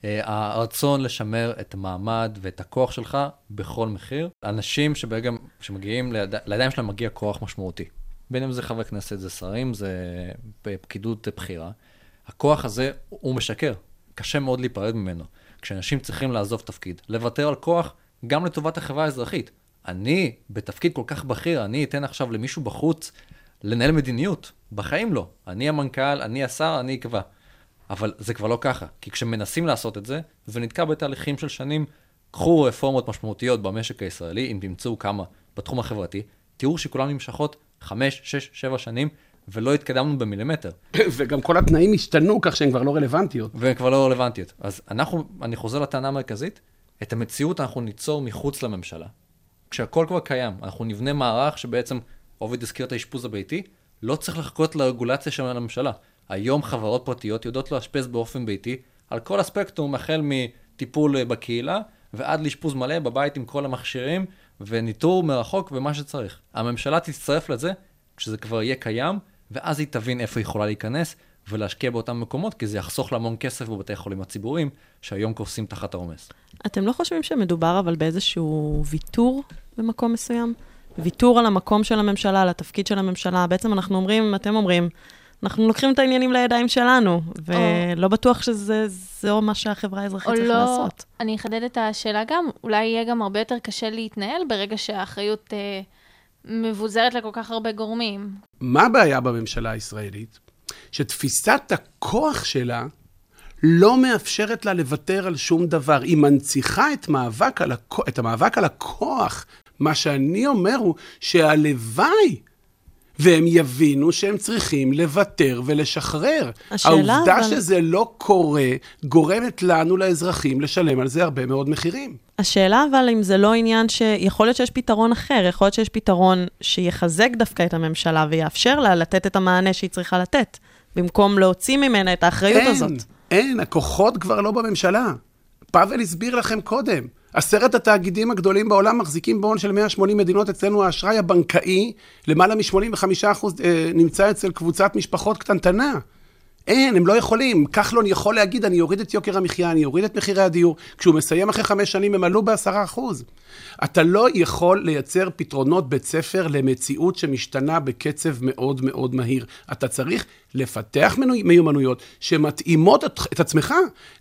[0.04, 3.18] אה, הרצון לשמר את המעמד ואת הכוח שלך
[3.52, 4.30] בכל מחיר.
[4.44, 6.36] אנשים שברגע שמגיעים, ליד...
[6.46, 7.86] לידיים שלהם מגיע כוח משמעותי.
[8.30, 9.92] בין אם זה חברי כנסת, זה שרים, זה
[10.62, 11.72] פקידות בכירה.
[12.28, 13.74] הכוח הזה, הוא משקר.
[14.16, 15.24] קשה מאוד להיפרד ממנו.
[15.62, 17.94] כשאנשים צריכים לעזוב תפקיד, לוותר על כוח
[18.28, 19.52] גם לטובת החברה האזרחית.
[19.88, 23.12] אני, בתפקיד כל כך בכיר, אני אתן עכשיו למישהו בחוץ
[23.64, 24.52] לנהל מדיניות.
[24.72, 25.28] בחיים לא.
[25.48, 27.22] אני המנכ"ל, אני השר, אני אקבע.
[27.90, 28.86] אבל זה כבר לא ככה.
[29.02, 31.86] כי כשמנסים לעשות את זה, זה נתקע בתהליכים של שנים.
[32.32, 35.24] קחו רפורמות משמעותיות במשק הישראלי, אם תמצאו כמה
[35.58, 36.22] בתחום החברתי,
[36.58, 39.10] תראו שכולן נמשכות 5, 6, 7 שנים,
[39.48, 40.72] ולא התקדמנו במילימטר.
[41.18, 43.52] וגם כל התנאים השתנו כך שהן כבר לא רלוונטיות.
[43.56, 44.54] והן כבר לא רלוונטיות.
[44.60, 46.60] אז אנחנו, אני חוזר לטענה המרכזית,
[47.04, 49.08] את המציאות אנחנו ניצור מחוץ לממשלה.
[49.72, 52.00] כשהכל כבר קיים, אנחנו נבנה מערך שבעצם,
[52.38, 53.62] עובד הזכיר את האשפוז הביתי,
[54.04, 55.92] לא צריך לחכות לרגולציה של הממשלה.
[56.30, 58.78] היום חברות פרטיות יודעות לאשפז באופן ביתי
[59.10, 61.80] על כל הספקטרום, החל מטיפול בקהילה
[62.14, 64.26] ועד לאשפוז מלא בבית עם כל המכשירים
[64.62, 66.40] וניטור מרחוק ומה שצריך.
[66.54, 67.72] הממשלה תצטרף לזה
[68.18, 69.20] כשזה כבר יהיה קיים,
[69.52, 71.16] ואז היא תבין איפה היא יכולה להיכנס
[71.50, 74.70] ולהשקיע באותם מקומות, כי זה יחסוך לה המון כסף בבתי החולים הציבוריים,
[75.02, 76.30] שהיום קורסים תחת העומס.
[76.66, 79.44] אתם לא חושבים שמדובר אבל באיזשהו ויתור
[79.78, 80.54] במקום מסוים?
[80.98, 83.48] ויתור על המקום של הממשלה, על התפקיד של הממשלה.
[83.48, 84.90] בעצם אנחנו אומרים, אתם אומרים,
[85.44, 90.60] אנחנו לוקחים את העניינים לידיים שלנו, ולא בטוח שזה זהו מה שהחברה האזרחית צריכה לא,
[90.60, 91.06] לעשות.
[91.20, 95.82] אני אחדד את השאלה גם, אולי יהיה גם הרבה יותר קשה להתנהל ברגע שהאחריות אה,
[96.46, 98.36] מבוזרת לכל כך הרבה גורמים.
[98.60, 100.40] מה הבעיה בממשלה הישראלית?
[100.92, 102.86] שתפיסת הכוח שלה
[103.64, 106.02] לא מאפשרת לה לוותר על שום דבר.
[106.02, 108.00] היא מנציחה את, מאבק על הכ...
[108.08, 109.46] את המאבק על הכוח.
[109.80, 112.42] מה שאני אומר הוא שהלוואי
[113.20, 116.52] והם יבינו שהם צריכים לוותר ולשחרר.
[116.72, 118.70] השאלה, העובדה אבל- שזה לא קורה,
[119.06, 122.18] גורמת לנו, לאזרחים, לשלם על זה הרבה מאוד מחירים.
[122.40, 126.46] השאלה אבל אם זה לא עניין שיכול להיות שיש פתרון אחר, יכול להיות שיש פתרון
[126.62, 130.58] שיחזק דווקא את הממשלה ויאפשר לה לתת את המענה שהיא צריכה לתת,
[130.96, 132.92] במקום להוציא ממנה את האחריות אין, הזאת.
[133.32, 135.06] אין, הכוחות כבר לא בממשלה.
[135.72, 137.04] פאבל הסביר לכם קודם.
[137.34, 141.94] עשרת התאגידים הגדולים בעולם מחזיקים בהון של 180 מדינות, אצלנו האשראי הבנקאי,
[142.28, 145.94] למעלה מ-85% אה, נמצא אצל קבוצת משפחות קטנטנה.
[146.68, 147.66] אין, הם לא יכולים.
[147.66, 150.76] כחלון יכול להגיד, אני אוריד את יוקר המחיה, אני אוריד את מחירי הדיור.
[150.98, 153.24] כשהוא מסיים אחרי חמש שנים, הם עלו בעשרה אחוז.
[153.84, 159.46] אתה לא יכול לייצר פתרונות בית ספר למציאות שמשתנה בקצב מאוד מאוד מהיר.
[159.72, 163.74] אתה צריך לפתח מנו- מיומנויות שמתאימות את, את עצמך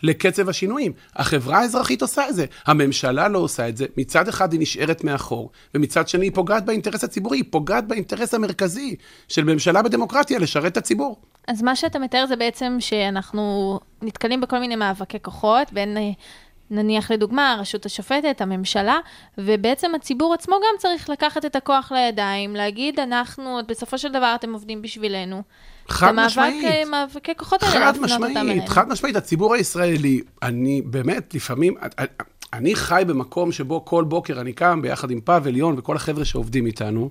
[0.03, 0.93] לקצב השינויים.
[1.17, 3.87] החברה האזרחית עושה את זה, הממשלה לא עושה את זה.
[3.97, 8.97] מצד אחד היא נשארת מאחור, ומצד שני היא פוגעת באינטרס הציבורי, היא פוגעת באינטרס המרכזי
[9.29, 11.21] של ממשלה בדמוקרטיה, לשרת את הציבור.
[11.49, 16.11] אז מה שאתה מתאר זה בעצם שאנחנו נתקלים בכל מיני מאבקי כוחות, בין אה,
[16.71, 18.99] נניח לדוגמה הרשות השופטת, הממשלה,
[19.39, 24.53] ובעצם הציבור עצמו גם צריך לקחת את הכוח לידיים, להגיד, אנחנו, בסופו של דבר אתם
[24.53, 25.43] עובדים בשבילנו.
[25.91, 26.65] חד את משמעית.
[26.65, 28.69] אה, מאבקי כוחות האלה, חד משמעית.
[28.69, 29.17] חד משמעית.
[29.17, 31.75] הציבור הישראלי, אני באמת, לפעמים,
[32.53, 36.67] אני חי במקום שבו כל בוקר אני קם ביחד עם פאבל, יון וכל החבר'ה שעובדים
[36.67, 37.11] איתנו,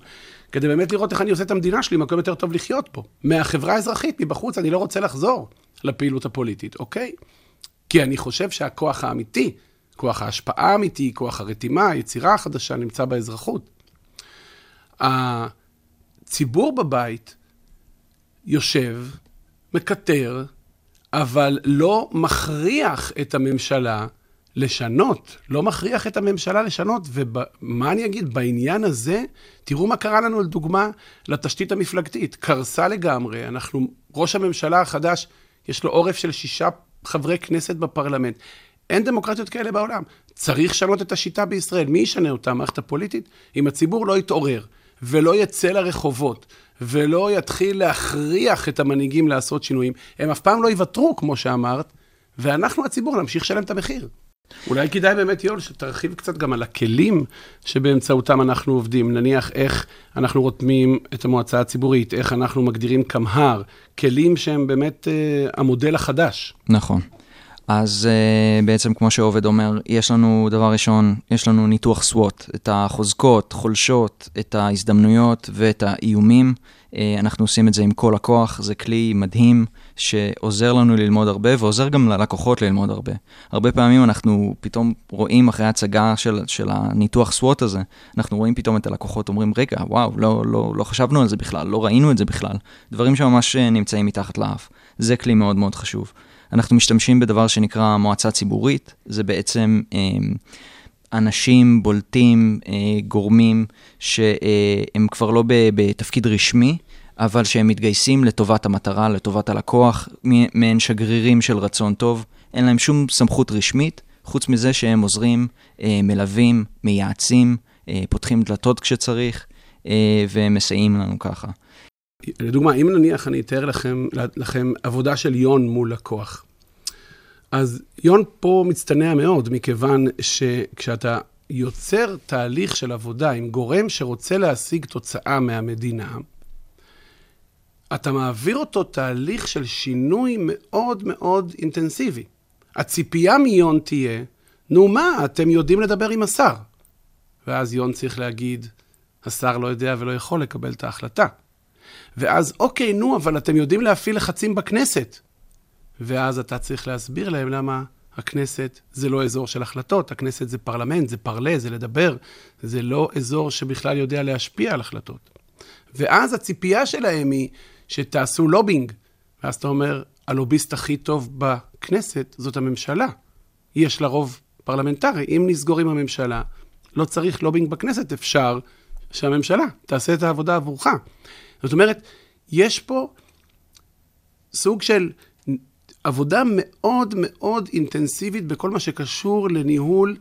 [0.52, 3.04] כדי באמת לראות איך אני עושה את המדינה שלי מקום יותר טוב לחיות פה.
[3.24, 5.50] מהחברה האזרחית, מבחוץ, אני לא רוצה לחזור
[5.84, 7.12] לפעילות הפוליטית, אוקיי?
[7.90, 9.56] כי אני חושב שהכוח האמיתי,
[9.96, 13.70] כוח ההשפעה האמיתי, כוח הרתימה, היצירה החדשה, נמצא באזרחות.
[15.00, 17.36] הציבור בבית
[18.50, 18.98] יושב,
[19.74, 20.44] מקטר,
[21.14, 24.08] אבל לא מכריח את הממשלה
[24.56, 29.24] לשנות, לא מכריח את הממשלה לשנות, ומה אני אגיד, בעניין הזה,
[29.64, 30.90] תראו מה קרה לנו, לדוגמה,
[31.28, 32.36] לתשתית המפלגתית.
[32.36, 35.28] קרסה לגמרי, אנחנו, ראש הממשלה החדש,
[35.68, 36.70] יש לו עורף של שישה
[37.06, 38.38] חברי כנסת בפרלמנט.
[38.90, 40.04] אין דמוקרטיות כאלה בעולם.
[40.34, 41.88] צריך לשנות את השיטה בישראל.
[41.88, 42.52] מי ישנה אותה?
[42.52, 43.30] המערכת הפוליטית?
[43.56, 44.66] אם הציבור לא יתעורר
[45.02, 46.46] ולא יצא לרחובות
[46.82, 51.94] ולא יתחיל להכריח את המנהיגים לעשות שינויים, הם אף פעם לא יוותרו, כמו שאמרת,
[52.38, 54.08] ואנחנו, הציבור, נמשיך לשלם את המחיר.
[54.68, 57.26] אולי כדאי באמת, יואל, שתרחיב קצת גם על הכלים
[57.66, 59.14] שבאמצעותם אנחנו עובדים.
[59.14, 63.62] נניח איך אנחנו רותמים את המועצה הציבורית, איך אנחנו מגדירים קמהר,
[64.00, 66.54] כלים שהם באמת אה, המודל החדש.
[66.70, 67.02] נכון.
[67.70, 72.70] אז uh, בעצם כמו שעובד אומר, יש לנו דבר ראשון, יש לנו ניתוח SWOT, את
[72.72, 76.54] החוזקות, חולשות, את ההזדמנויות ואת האיומים.
[76.92, 81.50] Uh, אנחנו עושים את זה עם כל הכוח, זה כלי מדהים שעוזר לנו ללמוד הרבה
[81.60, 83.12] ועוזר גם ללקוחות ללמוד הרבה.
[83.52, 87.82] הרבה פעמים אנחנו פתאום רואים אחרי הצגה של, של הניתוח SWOT הזה,
[88.18, 91.68] אנחנו רואים פתאום את הלקוחות אומרים, רגע, וואו, לא, לא, לא חשבנו על זה בכלל,
[91.68, 92.56] לא ראינו את זה בכלל.
[92.92, 94.70] דברים שממש אה, נמצאים מתחת לאף.
[94.98, 96.14] זה כלי מאוד מאוד חשוב.
[96.54, 100.00] אנחנו משתמשים בדבר שנקרא מועצה ציבורית, זה בעצם אה,
[101.14, 102.74] אנשים בולטים, אה,
[103.08, 103.66] גורמים,
[104.00, 106.78] שהם כבר לא בתפקיד רשמי,
[107.18, 110.10] אבל שהם מתגייסים לטובת המטרה, לטובת הלקוח,
[110.54, 115.48] מעין שגרירים של רצון טוב, אין להם שום סמכות רשמית, חוץ מזה שהם עוזרים,
[115.82, 117.58] אה, מלווים, מייעצים,
[117.90, 119.46] אה, פותחים דלתות כשצריך,
[119.88, 121.48] אה, והם מסייעים לנו ככה.
[122.40, 123.66] לדוגמה, אם נניח אני אתאר
[124.38, 126.46] לכם, עבודה של יון מול לקוח,
[127.52, 134.86] אז יון פה מצטנע מאוד, מכיוון שכשאתה יוצר תהליך של עבודה עם גורם שרוצה להשיג
[134.86, 136.18] תוצאה מהמדינה,
[137.96, 142.24] אתה מעביר אותו תהליך של שינוי מאוד מאוד אינטנסיבי.
[142.76, 144.24] הציפייה מיון תהיה,
[144.70, 146.54] נו מה, אתם יודעים לדבר עם השר.
[147.48, 148.68] ואז יון צריך להגיד,
[149.26, 151.28] השר לא יודע ולא יכול לקבל את ההחלטה.
[152.20, 155.18] ואז, אוקיי, נו, אבל אתם יודעים להפעיל לחצים בכנסת.
[156.00, 157.84] ואז אתה צריך להסביר להם למה
[158.18, 162.16] הכנסת זה לא אזור של החלטות, הכנסת זה פרלמנט, זה פרלה, זה לדבר,
[162.64, 165.30] זה לא אזור שבכלל יודע להשפיע על החלטות.
[165.96, 167.50] ואז הציפייה שלהם היא
[167.88, 168.92] שתעשו לובינג.
[169.44, 173.08] ואז אתה אומר, הלוביסט הכי טוב בכנסת זאת הממשלה.
[173.76, 175.26] יש לה רוב פרלמנטרי.
[175.30, 176.42] אם נסגור עם הממשלה,
[176.96, 178.60] לא צריך לובינג בכנסת, אפשר
[179.12, 180.88] שהממשלה תעשה את העבודה עבורך.
[181.64, 182.02] זאת אומרת,
[182.52, 183.08] יש פה
[184.54, 185.12] סוג של
[186.04, 190.16] עבודה מאוד מאוד אינטנסיבית בכל מה שקשור לניהול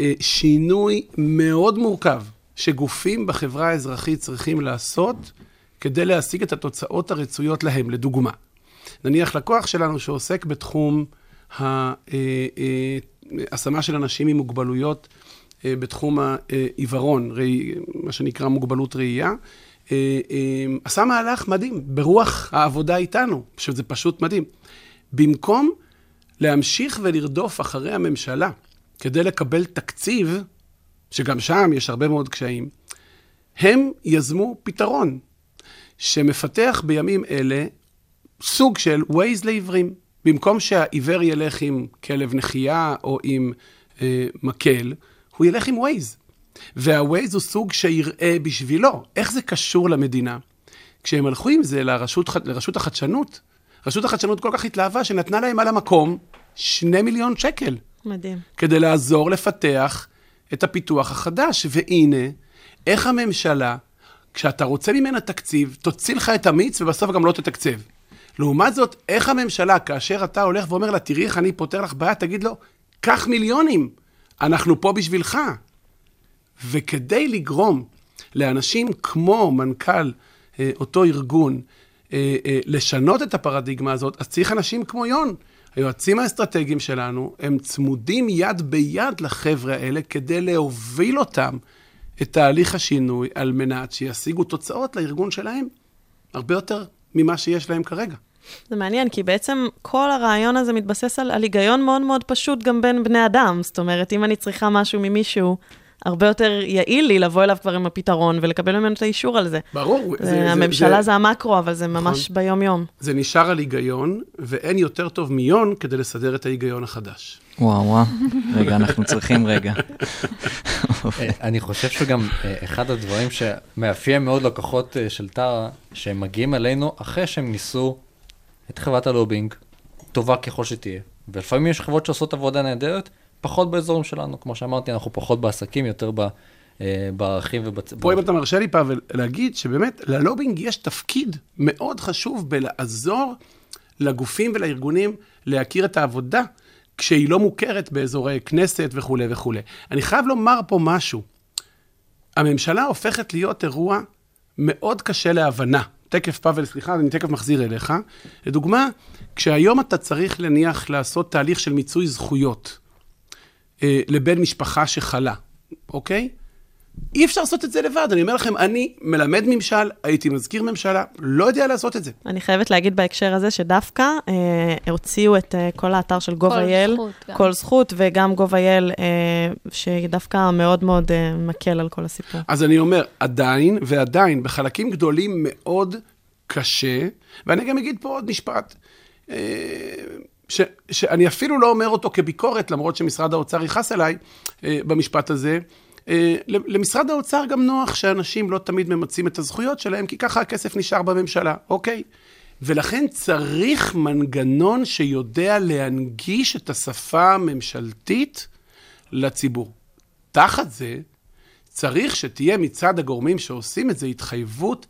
[0.00, 2.22] אה, שינוי מאוד מורכב,
[2.56, 5.32] שגופים בחברה האזרחית צריכים לעשות
[5.80, 7.90] כדי להשיג את התוצאות הרצויות להם.
[7.90, 8.30] לדוגמה,
[9.04, 11.04] נניח לקוח שלנו שעוסק בתחום
[13.50, 15.08] ההשמה של אנשים עם מוגבלויות
[15.64, 17.32] אה, בתחום העיוורון,
[17.94, 19.36] מה שנקרא מוגבלות ראייה, אה, אה,
[20.84, 24.44] עשה מהלך מדהים, ברוח העבודה איתנו, שזה פשוט מדהים.
[25.12, 25.70] במקום
[26.40, 28.50] להמשיך ולרדוף אחרי הממשלה
[28.98, 30.42] כדי לקבל תקציב,
[31.10, 32.68] שגם שם יש הרבה מאוד קשיים,
[33.58, 35.18] הם יזמו פתרון
[35.98, 37.66] שמפתח בימים אלה
[38.42, 39.94] סוג של Waze לעיוורים.
[40.24, 43.52] במקום שהעיוור ילך עם כלב נחייה או עם
[44.02, 44.94] אה, מקל,
[45.36, 46.21] הוא ילך עם Waze.
[46.76, 49.02] וה-Waze הוא סוג שיראה בשבילו.
[49.16, 50.38] איך זה קשור למדינה?
[51.02, 53.40] כשהם הלכו עם זה לרשות, לרשות החדשנות,
[53.86, 56.18] רשות החדשנות כל כך התלהבה שנתנה להם על המקום
[56.54, 57.76] שני מיליון שקל.
[58.04, 58.38] מדהים.
[58.56, 60.06] כדי לעזור לפתח
[60.52, 61.66] את הפיתוח החדש.
[61.70, 62.26] והנה,
[62.86, 63.76] איך הממשלה,
[64.34, 67.70] כשאתה רוצה ממנה תקציב, תוציא לך את המיץ ובסוף גם לא תתקצב.
[68.38, 72.14] לעומת זאת, איך הממשלה, כאשר אתה הולך ואומר לה, תראי איך אני פותר לך בעיה,
[72.14, 72.56] תגיד לו,
[73.00, 73.90] קח מיליונים,
[74.40, 75.38] אנחנו פה בשבילך.
[76.70, 77.84] וכדי לגרום
[78.34, 80.12] לאנשים כמו מנכ"ל
[80.60, 81.60] אה, אותו ארגון
[82.12, 85.34] אה, אה, לשנות את הפרדיגמה הזאת, אז צריך אנשים כמו יון.
[85.76, 91.58] היועצים האסטרטגיים שלנו, הם צמודים יד ביד לחבר'ה האלה כדי להוביל אותם
[92.22, 95.68] את תהליך השינוי על מנת שישיגו תוצאות לארגון שלהם
[96.34, 98.14] הרבה יותר ממה שיש להם כרגע.
[98.68, 102.80] זה מעניין, כי בעצם כל הרעיון הזה מתבסס על, על היגיון מאוד מאוד פשוט גם
[102.80, 103.62] בין בני אדם.
[103.62, 105.56] זאת אומרת, אם אני צריכה משהו ממישהו,
[106.04, 109.60] הרבה יותר יעיל לי לבוא אליו כבר עם הפתרון ולקבל ממנו את האישור על זה.
[109.74, 110.16] ברור.
[110.18, 112.34] זה, זה, הממשלה זה, זה המקרו, אבל זה ממש נכון.
[112.34, 112.84] ביום-יום.
[113.00, 117.40] זה נשאר על היגיון, ואין יותר טוב מיון כדי לסדר את ההיגיון החדש.
[117.58, 118.04] וואו, וואו.
[118.56, 119.72] רגע, אנחנו צריכים רגע.
[121.40, 126.92] אני חושב שגם אה, אחד הדברים שמאפיין מאוד לקוחות אה, של טרה, שהם מגיעים אלינו
[126.96, 127.96] אחרי שהם ניסו
[128.70, 129.54] את חברת הלובינג,
[130.12, 131.00] טובה ככל שתהיה.
[131.28, 133.10] ולפעמים יש חברות שעושות עבודה נהדרת,
[133.42, 134.40] פחות באזורים שלנו.
[134.40, 136.20] כמו שאמרתי, אנחנו פחות בעסקים, יותר ב...
[136.80, 137.92] אה, בערכים ובצ...
[138.00, 143.34] פה אם אתה מרשה לי, פאבל, להגיד שבאמת ללובינג יש תפקיד מאוד חשוב בלעזור
[144.00, 146.42] לגופים ולארגונים להכיר את העבודה
[146.98, 149.60] כשהיא לא מוכרת באזורי כנסת וכולי וכולי.
[149.90, 151.22] אני חייב לומר פה משהו.
[152.36, 154.00] הממשלה הופכת להיות אירוע
[154.58, 155.82] מאוד קשה להבנה.
[156.08, 157.92] תקף, פאבל, סליחה, אני תכף מחזיר אליך.
[158.46, 158.88] לדוגמה,
[159.36, 162.78] כשהיום אתה צריך להניח לעשות תהליך של מיצוי זכויות
[163.82, 165.34] אה, לבן משפחה שחלה,
[165.92, 166.28] אוקיי?
[167.14, 168.08] אי אפשר לעשות את זה לבד.
[168.12, 172.10] אני אומר לכם, אני מלמד ממשל, הייתי מזכיר ממשלה, לא יודע לעשות את זה.
[172.26, 177.10] אני חייבת להגיד בהקשר הזה שדווקא אה, הוציאו את אה, כל האתר של gov.il, כל,
[177.32, 182.40] כל זכות, וגם gov.il, אה, שדווקא מאוד מאוד אה, מקל על כל הסיפור.
[182.48, 185.96] אז אני אומר, עדיין, ועדיין, בחלקים גדולים מאוד
[186.46, 187.08] קשה,
[187.46, 188.74] ואני גם אגיד פה עוד משפט.
[189.30, 189.36] אה,
[190.52, 190.60] ש,
[190.90, 194.16] שאני אפילו לא אומר אותו כביקורת, למרות שמשרד האוצר יכעס אליי
[194.64, 195.58] אה, במשפט הזה,
[196.08, 200.76] אה, למשרד האוצר גם נוח שאנשים לא תמיד ממצים את הזכויות שלהם, כי ככה הכסף
[200.76, 202.02] נשאר בממשלה, אוקיי?
[202.62, 208.48] ולכן צריך מנגנון שיודע להנגיש את השפה הממשלתית
[209.12, 209.72] לציבור.
[210.32, 210.98] תחת זה,
[211.68, 214.86] צריך שתהיה מצד הגורמים שעושים את זה התחייבות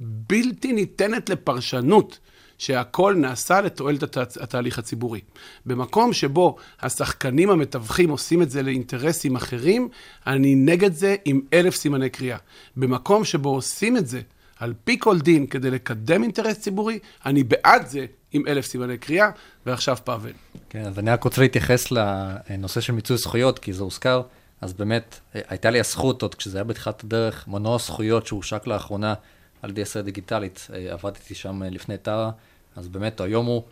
[0.00, 2.18] בלתי ניתנת לפרשנות.
[2.58, 4.36] שהכל נעשה לתועלת הת...
[4.36, 5.20] התהליך הציבורי.
[5.66, 9.88] במקום שבו השחקנים המתווכים עושים את זה לאינטרסים אחרים,
[10.26, 12.38] אני נגד זה עם אלף סימני קריאה.
[12.76, 14.20] במקום שבו עושים את זה
[14.58, 19.30] על פי כל דין כדי לקדם אינטרס ציבורי, אני בעד זה עם אלף סימני קריאה,
[19.66, 20.32] ועכשיו פאבל.
[20.70, 24.22] כן, אז אני רק רוצה להתייחס לנושא של מיצוי זכויות, כי זה הוזכר.
[24.60, 29.14] אז באמת, הייתה לי הזכות, עוד כשזה היה בתחילת הדרך, מנוע זכויות שהושק לאחרונה
[29.62, 32.30] על ידי ישראל דיגיטלית, אה, עבדתי שם אה, לפני טרה,
[32.76, 33.62] אז באמת היום הוא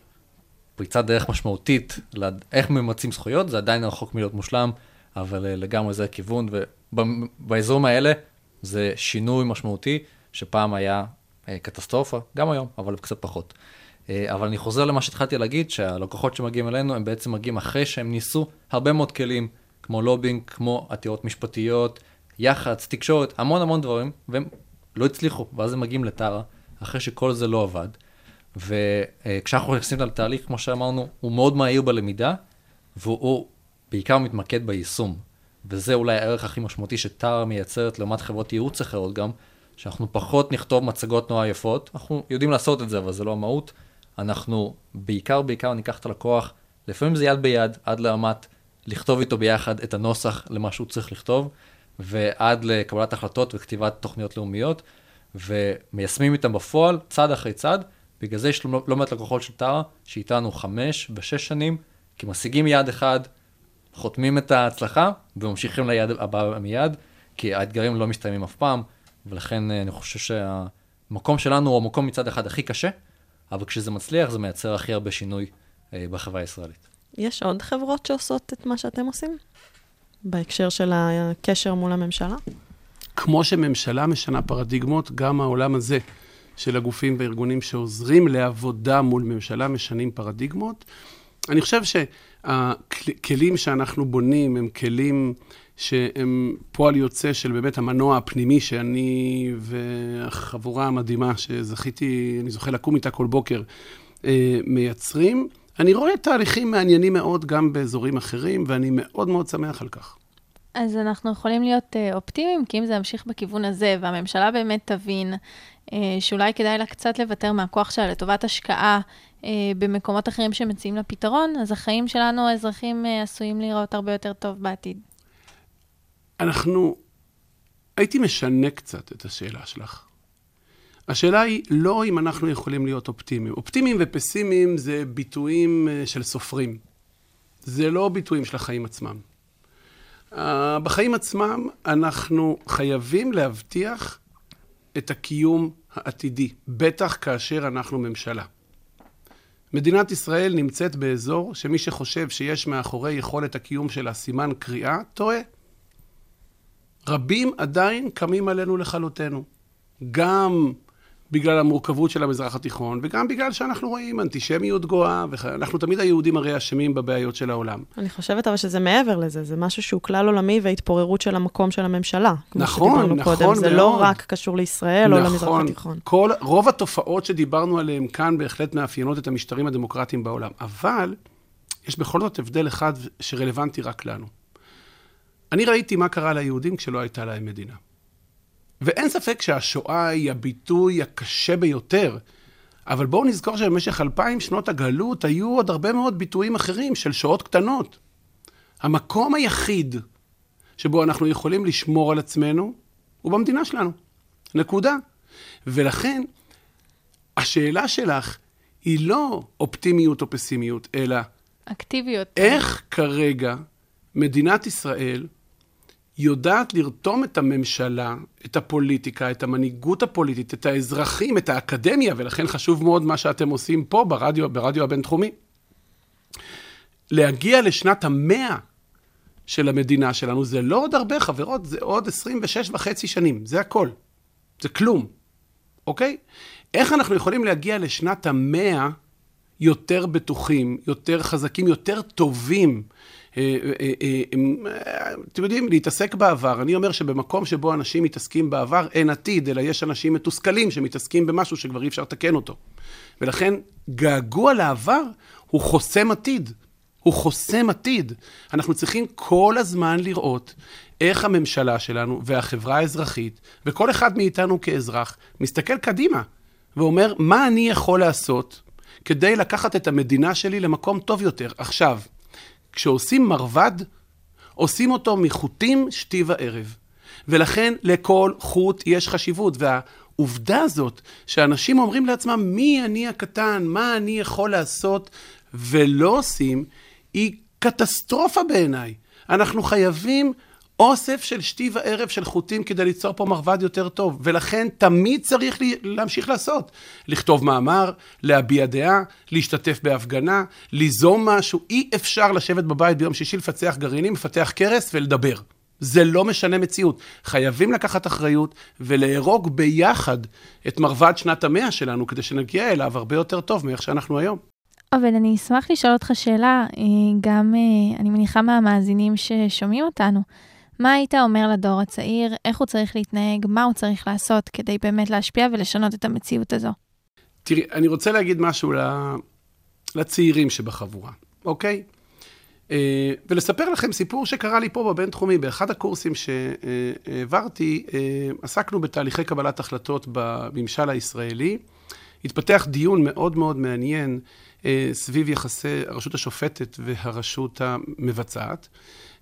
[0.77, 4.71] פריצת דרך משמעותית לאיך ממצים זכויות, זה עדיין רחוק מלהיות מושלם,
[5.17, 6.49] אבל אה, לגמרי זה הכיוון,
[6.93, 8.13] ובאזורים האלה
[8.63, 9.99] זה שינוי משמעותי,
[10.33, 11.05] שפעם היה
[11.63, 13.55] קטסטרופה, גם היום, אבל קצת פחות.
[14.11, 18.47] אבל אני חוזר למה שהתחלתי להגיד, שהלקוחות שמגיעים אלינו, הם בעצם מגיעים אחרי שהם ניסו
[18.71, 19.49] הרבה מאוד כלים,
[19.83, 22.01] כמו לובינג, כמו עתירות משפטיות,
[22.39, 24.45] יח"צ, תקשורת, המון המון דברים, והם
[24.97, 26.43] לא הצליחו, ואז הם מגיעים לטרה,
[26.83, 27.89] אחרי שכל זה לא עבד.
[28.57, 32.35] וכשאנחנו נכנסים לתהליך, כמו שאמרנו, הוא מאוד מהיר בלמידה,
[32.97, 33.47] והוא
[33.91, 35.17] בעיקר מתמקד ביישום.
[35.71, 39.31] וזה אולי הערך הכי משמעותי שטרה מייצרת לעומת חברות ייעוץ אחרות גם,
[39.77, 43.73] שאנחנו פחות נכתוב מצגות נורא יפות, אנחנו יודעים לעשות את זה, אבל זה לא המהות.
[44.19, 46.53] אנחנו בעיקר, בעיקר ניקח את הלקוח,
[46.89, 48.47] לפעמים זה יד ביד, עד לרמת
[48.87, 51.51] לכתוב איתו ביחד את הנוסח למה שהוא צריך לכתוב,
[51.99, 54.83] ועד לקבלת החלטות וכתיבת תוכניות לאומיות,
[55.35, 57.85] ומיישמים איתם בפועל, צעד אחרי צעד.
[58.21, 61.77] בגלל זה יש לא, לא מעט לקוחות של טרה, שאיתנו חמש ושש שנים,
[62.19, 63.21] כי משיגים יעד אחד,
[63.93, 66.97] חותמים את ההצלחה, וממשיכים ליעד הבא מיד,
[67.37, 68.83] כי האתגרים לא מסתיימים אף פעם.
[69.27, 72.91] ולכן אה, אני חושב שהמקום שלנו הוא המקום מצד אחד הכי קשה,
[73.53, 75.47] אבל כשזה מצליח זה מייצר הכי הרבה שינוי
[75.95, 76.89] אה, בחברה הישראלית.
[77.19, 79.39] יש עוד חברות שעושות את מה שאתם עושים?
[80.25, 82.37] בהקשר של הקשר מול הממשלה?
[83.17, 85.99] כמו שממשלה משנה פרדיגמות, גם העולם הזה
[86.57, 90.85] של הגופים והארגונים שעוזרים לעבודה מול ממשלה משנים פרדיגמות.
[91.49, 95.35] אני חושב שהכלים שאנחנו בונים הם כלים
[95.77, 103.11] שהם פועל יוצא של באמת המנוע הפנימי שאני והחבורה המדהימה שזכיתי, אני זוכה לקום איתה
[103.11, 103.63] כל בוקר,
[104.25, 105.49] אה, מייצרים.
[105.81, 110.17] אני רואה תהליכים מעניינים מאוד גם באזורים אחרים, ואני מאוד מאוד שמח על כך.
[110.75, 115.35] אז אנחנו יכולים להיות uh, אופטימיים, כי אם זה ימשיך בכיוון הזה, והממשלה באמת תבין
[115.35, 119.01] uh, שאולי כדאי לה קצת לוותר מהכוח שלה לטובת השקעה
[119.41, 119.45] uh,
[119.79, 124.99] במקומות אחרים שמציעים לה פתרון, אז החיים שלנו, האזרחים, עשויים להיראות הרבה יותר טוב בעתיד.
[126.41, 126.97] אנחנו...
[127.97, 130.04] הייתי משנה קצת את השאלה שלך.
[131.09, 133.55] השאלה היא לא אם אנחנו יכולים להיות אופטימיים.
[133.57, 136.79] אופטימיים ופסימיים זה ביטויים של סופרים.
[137.61, 139.17] זה לא ביטויים של החיים עצמם.
[140.33, 140.37] Uh,
[140.83, 144.19] בחיים עצמם אנחנו חייבים להבטיח
[144.99, 148.45] את הקיום העתידי, בטח כאשר אנחנו ממשלה.
[149.73, 155.39] מדינת ישראל נמצאת באזור שמי שחושב שיש מאחורי יכולת הקיום שלה סימן קריאה, טועה.
[157.09, 159.45] רבים עדיין קמים עלינו לכלותנו.
[160.11, 160.73] גם
[161.31, 166.57] בגלל המורכבות של המזרח התיכון, וגם בגלל שאנחנו רואים אנטישמיות גואה, ואנחנו תמיד היהודים הרי
[166.57, 167.83] אשמים בבעיות של העולם.
[167.99, 171.85] אני חושבת אבל שזה מעבר לזה, זה משהו שהוא כלל עולמי והתפוררות של המקום של
[171.85, 172.35] הממשלה.
[172.55, 173.47] נכון, נכון קודם.
[173.47, 173.57] מאוד.
[173.57, 175.99] זה לא רק קשור לישראל נכון, או למזרח התיכון.
[176.05, 181.15] כל, רוב התופעות שדיברנו עליהן כאן בהחלט מאפיינות את המשטרים הדמוקרטיים בעולם, אבל
[181.89, 184.27] יש בכל זאת הבדל אחד שרלוונטי רק לנו.
[185.53, 187.75] אני ראיתי מה קרה ליהודים כשלא הייתה להם מדינה.
[188.81, 192.19] ואין ספק שהשואה היא הביטוי הקשה ביותר,
[192.87, 197.43] אבל בואו נזכור שבמשך אלפיים שנות הגלות היו עוד הרבה מאוד ביטויים אחרים של שואות
[197.43, 197.99] קטנות.
[198.81, 199.97] המקום היחיד
[200.77, 202.75] שבו אנחנו יכולים לשמור על עצמנו
[203.23, 203.93] הוא במדינה שלנו.
[204.55, 204.97] נקודה.
[205.67, 206.23] ולכן,
[207.37, 208.39] השאלה שלך
[208.85, 211.17] היא לא אופטימיות או פסימיות, אלא...
[211.65, 212.29] אקטיביות.
[212.37, 213.57] איך כרגע
[214.15, 215.27] מדינת ישראל
[216.19, 222.85] יודעת לרתום את הממשלה, את הפוליטיקה, את המנהיגות הפוליטית, את האזרחים, את האקדמיה, ולכן חשוב
[222.85, 225.31] מאוד מה שאתם עושים פה ברדיו, ברדיו הבינתחומי.
[227.11, 228.57] להגיע לשנת המאה
[229.47, 233.89] של המדינה שלנו, זה לא עוד הרבה חברות, זה עוד 26 וחצי שנים, זה הכל.
[234.61, 235.07] זה כלום,
[235.87, 236.17] אוקיי?
[236.75, 238.89] איך אנחנו יכולים להגיע לשנת המאה
[239.61, 242.83] יותר בטוחים, יותר חזקים, יותר טובים,
[245.33, 246.63] אתם יודעים, להתעסק בעבר.
[246.63, 251.57] אני אומר שבמקום שבו אנשים מתעסקים בעבר, אין עתיד, אלא יש אנשים מתוסכלים שמתעסקים במשהו
[251.57, 252.57] שכבר אי אפשר לתקן אותו.
[253.21, 253.55] ולכן,
[253.91, 255.03] געגוע לעבר
[255.47, 256.51] הוא חוסם עתיד.
[257.03, 258.13] הוא חוסם עתיד.
[258.55, 260.55] אנחנו צריכים כל הזמן לראות
[261.01, 266.23] איך הממשלה שלנו והחברה האזרחית, וכל אחד מאיתנו כאזרח, מסתכל קדימה
[266.77, 268.61] ואומר, מה אני יכול לעשות
[269.05, 272.01] כדי לקחת את המדינה שלי למקום טוב יותר עכשיו?
[272.75, 273.73] כשעושים מרבד,
[274.55, 276.77] עושים אותו מחוטים שתי וערב.
[277.29, 279.57] ולכן לכל חוט יש חשיבות.
[279.59, 285.11] והעובדה הזאת שאנשים אומרים לעצמם, מי אני הקטן, מה אני יכול לעשות,
[285.55, 286.65] ולא עושים,
[287.15, 288.95] היא קטסטרופה בעיניי.
[289.31, 290.33] אנחנו חייבים
[290.81, 295.59] אוסף של שתי וערב של חוטים כדי ליצור פה מרבד יותר טוב, ולכן תמיד צריך
[295.83, 296.73] להמשיך לעשות.
[297.09, 299.03] לכתוב מאמר, להביע דעה,
[299.33, 301.61] להשתתף בהפגנה, ליזום משהו.
[301.71, 305.35] אי אפשר לשבת בבית ביום שישי, לפצח גרעינים, לפתח קרס ולדבר.
[305.81, 307.01] זה לא משנה מציאות.
[307.25, 310.19] חייבים לקחת אחריות ולארוג ביחד
[310.69, 314.39] את מרבד שנת המאה שלנו, כדי שנגיע אליו הרבה יותר טוב מאיך שאנחנו היום.
[314.93, 316.83] אבל אני אשמח לשאול אותך שאלה, אה,
[317.21, 320.21] גם, אה, אני מניחה מהמאזינים ששומעים אותנו.
[320.79, 325.11] מה היית אומר לדור הצעיר, איך הוא צריך להתנהג, מה הוא צריך לעשות כדי באמת
[325.11, 326.71] להשפיע ולשנות את המציאות הזו?
[327.43, 328.73] תראי, אני רוצה להגיד משהו
[329.95, 331.13] לצעירים שבחבורה,
[331.45, 331.83] אוקיי?
[332.71, 335.39] אה, ולספר לכם סיפור שקרה לי פה בבינתחומי.
[335.39, 338.01] באחד הקורסים שהעברתי, אה,
[338.43, 341.59] עסקנו בתהליכי קבלת החלטות בממשל הישראלי.
[342.25, 344.21] התפתח דיון מאוד מאוד מעניין
[344.65, 348.69] אה, סביב יחסי הרשות השופטת והרשות המבצעת.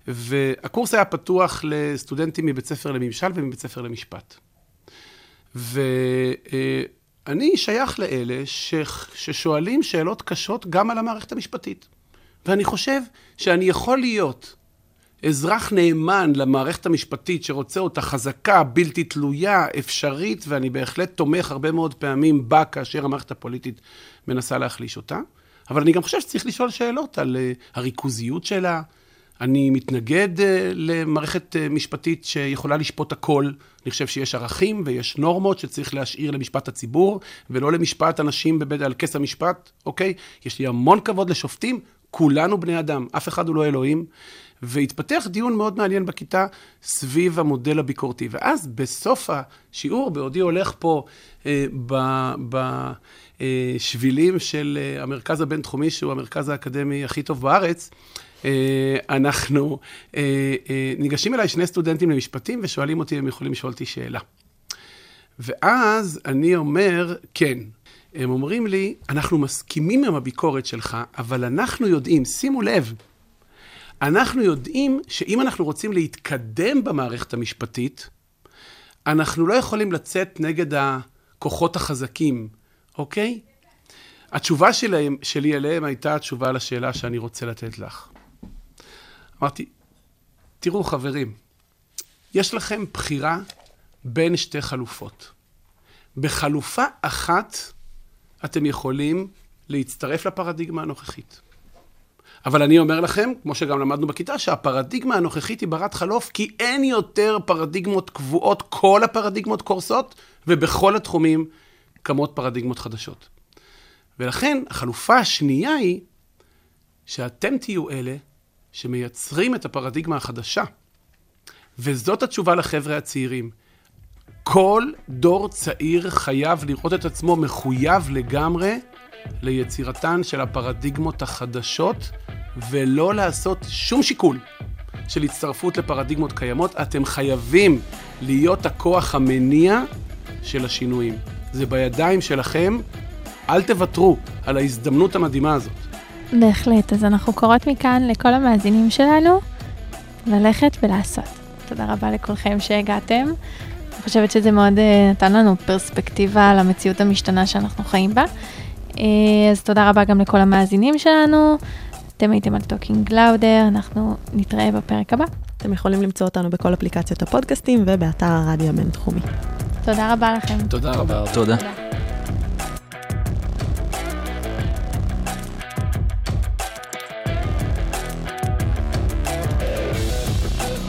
[0.07, 4.35] והקורס היה פתוח לסטודנטים מבית ספר לממשל ומבית ספר למשפט.
[5.55, 8.73] ואני שייך לאלה ש...
[9.15, 11.87] ששואלים שאלות קשות גם על המערכת המשפטית.
[12.45, 13.01] ואני חושב
[13.37, 14.55] שאני יכול להיות
[15.25, 21.93] אזרח נאמן למערכת המשפטית שרוצה אותה חזקה, בלתי תלויה, אפשרית, ואני בהחלט תומך הרבה מאוד
[21.93, 23.81] פעמים בה כאשר המערכת הפוליטית
[24.27, 25.19] מנסה להחליש אותה.
[25.69, 28.81] אבל אני גם חושב שצריך לשאול שאלות על אה, הריכוזיות שלה.
[29.43, 33.51] אני מתנגד אה, למערכת אה, משפטית שיכולה לשפוט הכל.
[33.83, 37.19] אני חושב שיש ערכים ויש נורמות שצריך להשאיר למשפט הציבור,
[37.49, 40.13] ולא למשפט אנשים בבית, על כס המשפט, אוקיי?
[40.45, 41.79] יש לי המון כבוד לשופטים,
[42.11, 44.05] כולנו בני אדם, אף אחד הוא לא אלוהים.
[44.61, 46.47] והתפתח דיון מאוד מעניין בכיתה
[46.83, 48.27] סביב המודל הביקורתי.
[48.31, 51.05] ואז בסוף השיעור, בעודי הולך פה
[51.45, 51.65] אה,
[53.39, 57.97] בשבילים של אה, המרכז הבינתחומי, שהוא המרכז האקדמי הכי טוב בארץ, אה,
[59.09, 59.79] אנחנו,
[60.15, 64.19] אה, אה, ניגשים אליי שני סטודנטים למשפטים ושואלים אותי אם יכולים לשאול אותי שאלה.
[65.39, 67.57] ואז אני אומר, כן.
[68.15, 72.93] הם אומרים לי, אנחנו מסכימים עם הביקורת שלך, אבל אנחנו יודעים, שימו לב,
[74.01, 78.09] אנחנו יודעים שאם אנחנו רוצים להתקדם במערכת המשפטית,
[79.07, 82.47] אנחנו לא יכולים לצאת נגד הכוחות החזקים,
[82.97, 83.39] אוקיי?
[84.31, 88.12] התשובה שלהם, שלי אליהם הייתה התשובה לשאלה שאני רוצה לתת לך.
[89.43, 89.65] אמרתי,
[90.59, 91.33] תראו חברים,
[92.33, 93.37] יש לכם בחירה
[94.03, 95.31] בין שתי חלופות.
[96.17, 97.57] בחלופה אחת
[98.45, 99.27] אתם יכולים
[99.69, 101.41] להצטרף לפרדיגמה הנוכחית.
[102.45, 106.83] אבל אני אומר לכם, כמו שגם למדנו בכיתה, שהפרדיגמה הנוכחית היא ברת חלוף, כי אין
[106.83, 110.15] יותר פרדיגמות קבועות, כל הפרדיגמות קורסות,
[110.47, 111.45] ובכל התחומים
[112.01, 113.29] קמות פרדיגמות חדשות.
[114.19, 116.01] ולכן, החלופה השנייה היא
[117.05, 118.15] שאתם תהיו אלה
[118.73, 120.63] שמייצרים את הפרדיגמה החדשה.
[121.79, 123.49] וזאת התשובה לחבר'ה הצעירים.
[124.43, 128.79] כל דור צעיר חייב לראות את עצמו מחויב לגמרי
[129.41, 132.09] ליצירתן של הפרדיגמות החדשות,
[132.69, 134.39] ולא לעשות שום שיקול
[135.07, 136.75] של הצטרפות לפרדיגמות קיימות.
[136.75, 137.79] אתם חייבים
[138.21, 139.83] להיות הכוח המניע
[140.43, 141.17] של השינויים.
[141.51, 142.77] זה בידיים שלכם,
[143.49, 145.92] אל תוותרו על ההזדמנות המדהימה הזאת.
[146.39, 149.39] בהחלט, אז אנחנו קוראות מכאן לכל המאזינים שלנו
[150.27, 151.23] ללכת ולעשות.
[151.67, 153.25] תודה רבה לכולכם שהגעתם.
[153.25, 158.23] אני חושבת שזה מאוד אה, נתן לנו פרספקטיבה על המציאות המשתנה שאנחנו חיים בה.
[158.91, 158.99] אה,
[159.51, 161.57] אז תודה רבה גם לכל המאזינים שלנו.
[162.17, 165.25] אתם הייתם על Talking Lauder, אנחנו נתראה בפרק הבא.
[165.57, 169.21] אתם יכולים למצוא אותנו בכל אפליקציות הפודקאסטים ובאתר הרדיו הבינתחומי.
[169.85, 170.57] תודה רבה לכם.
[170.69, 171.23] תודה רבה.
[171.33, 171.57] תודה.
[171.57, 171.92] תודה.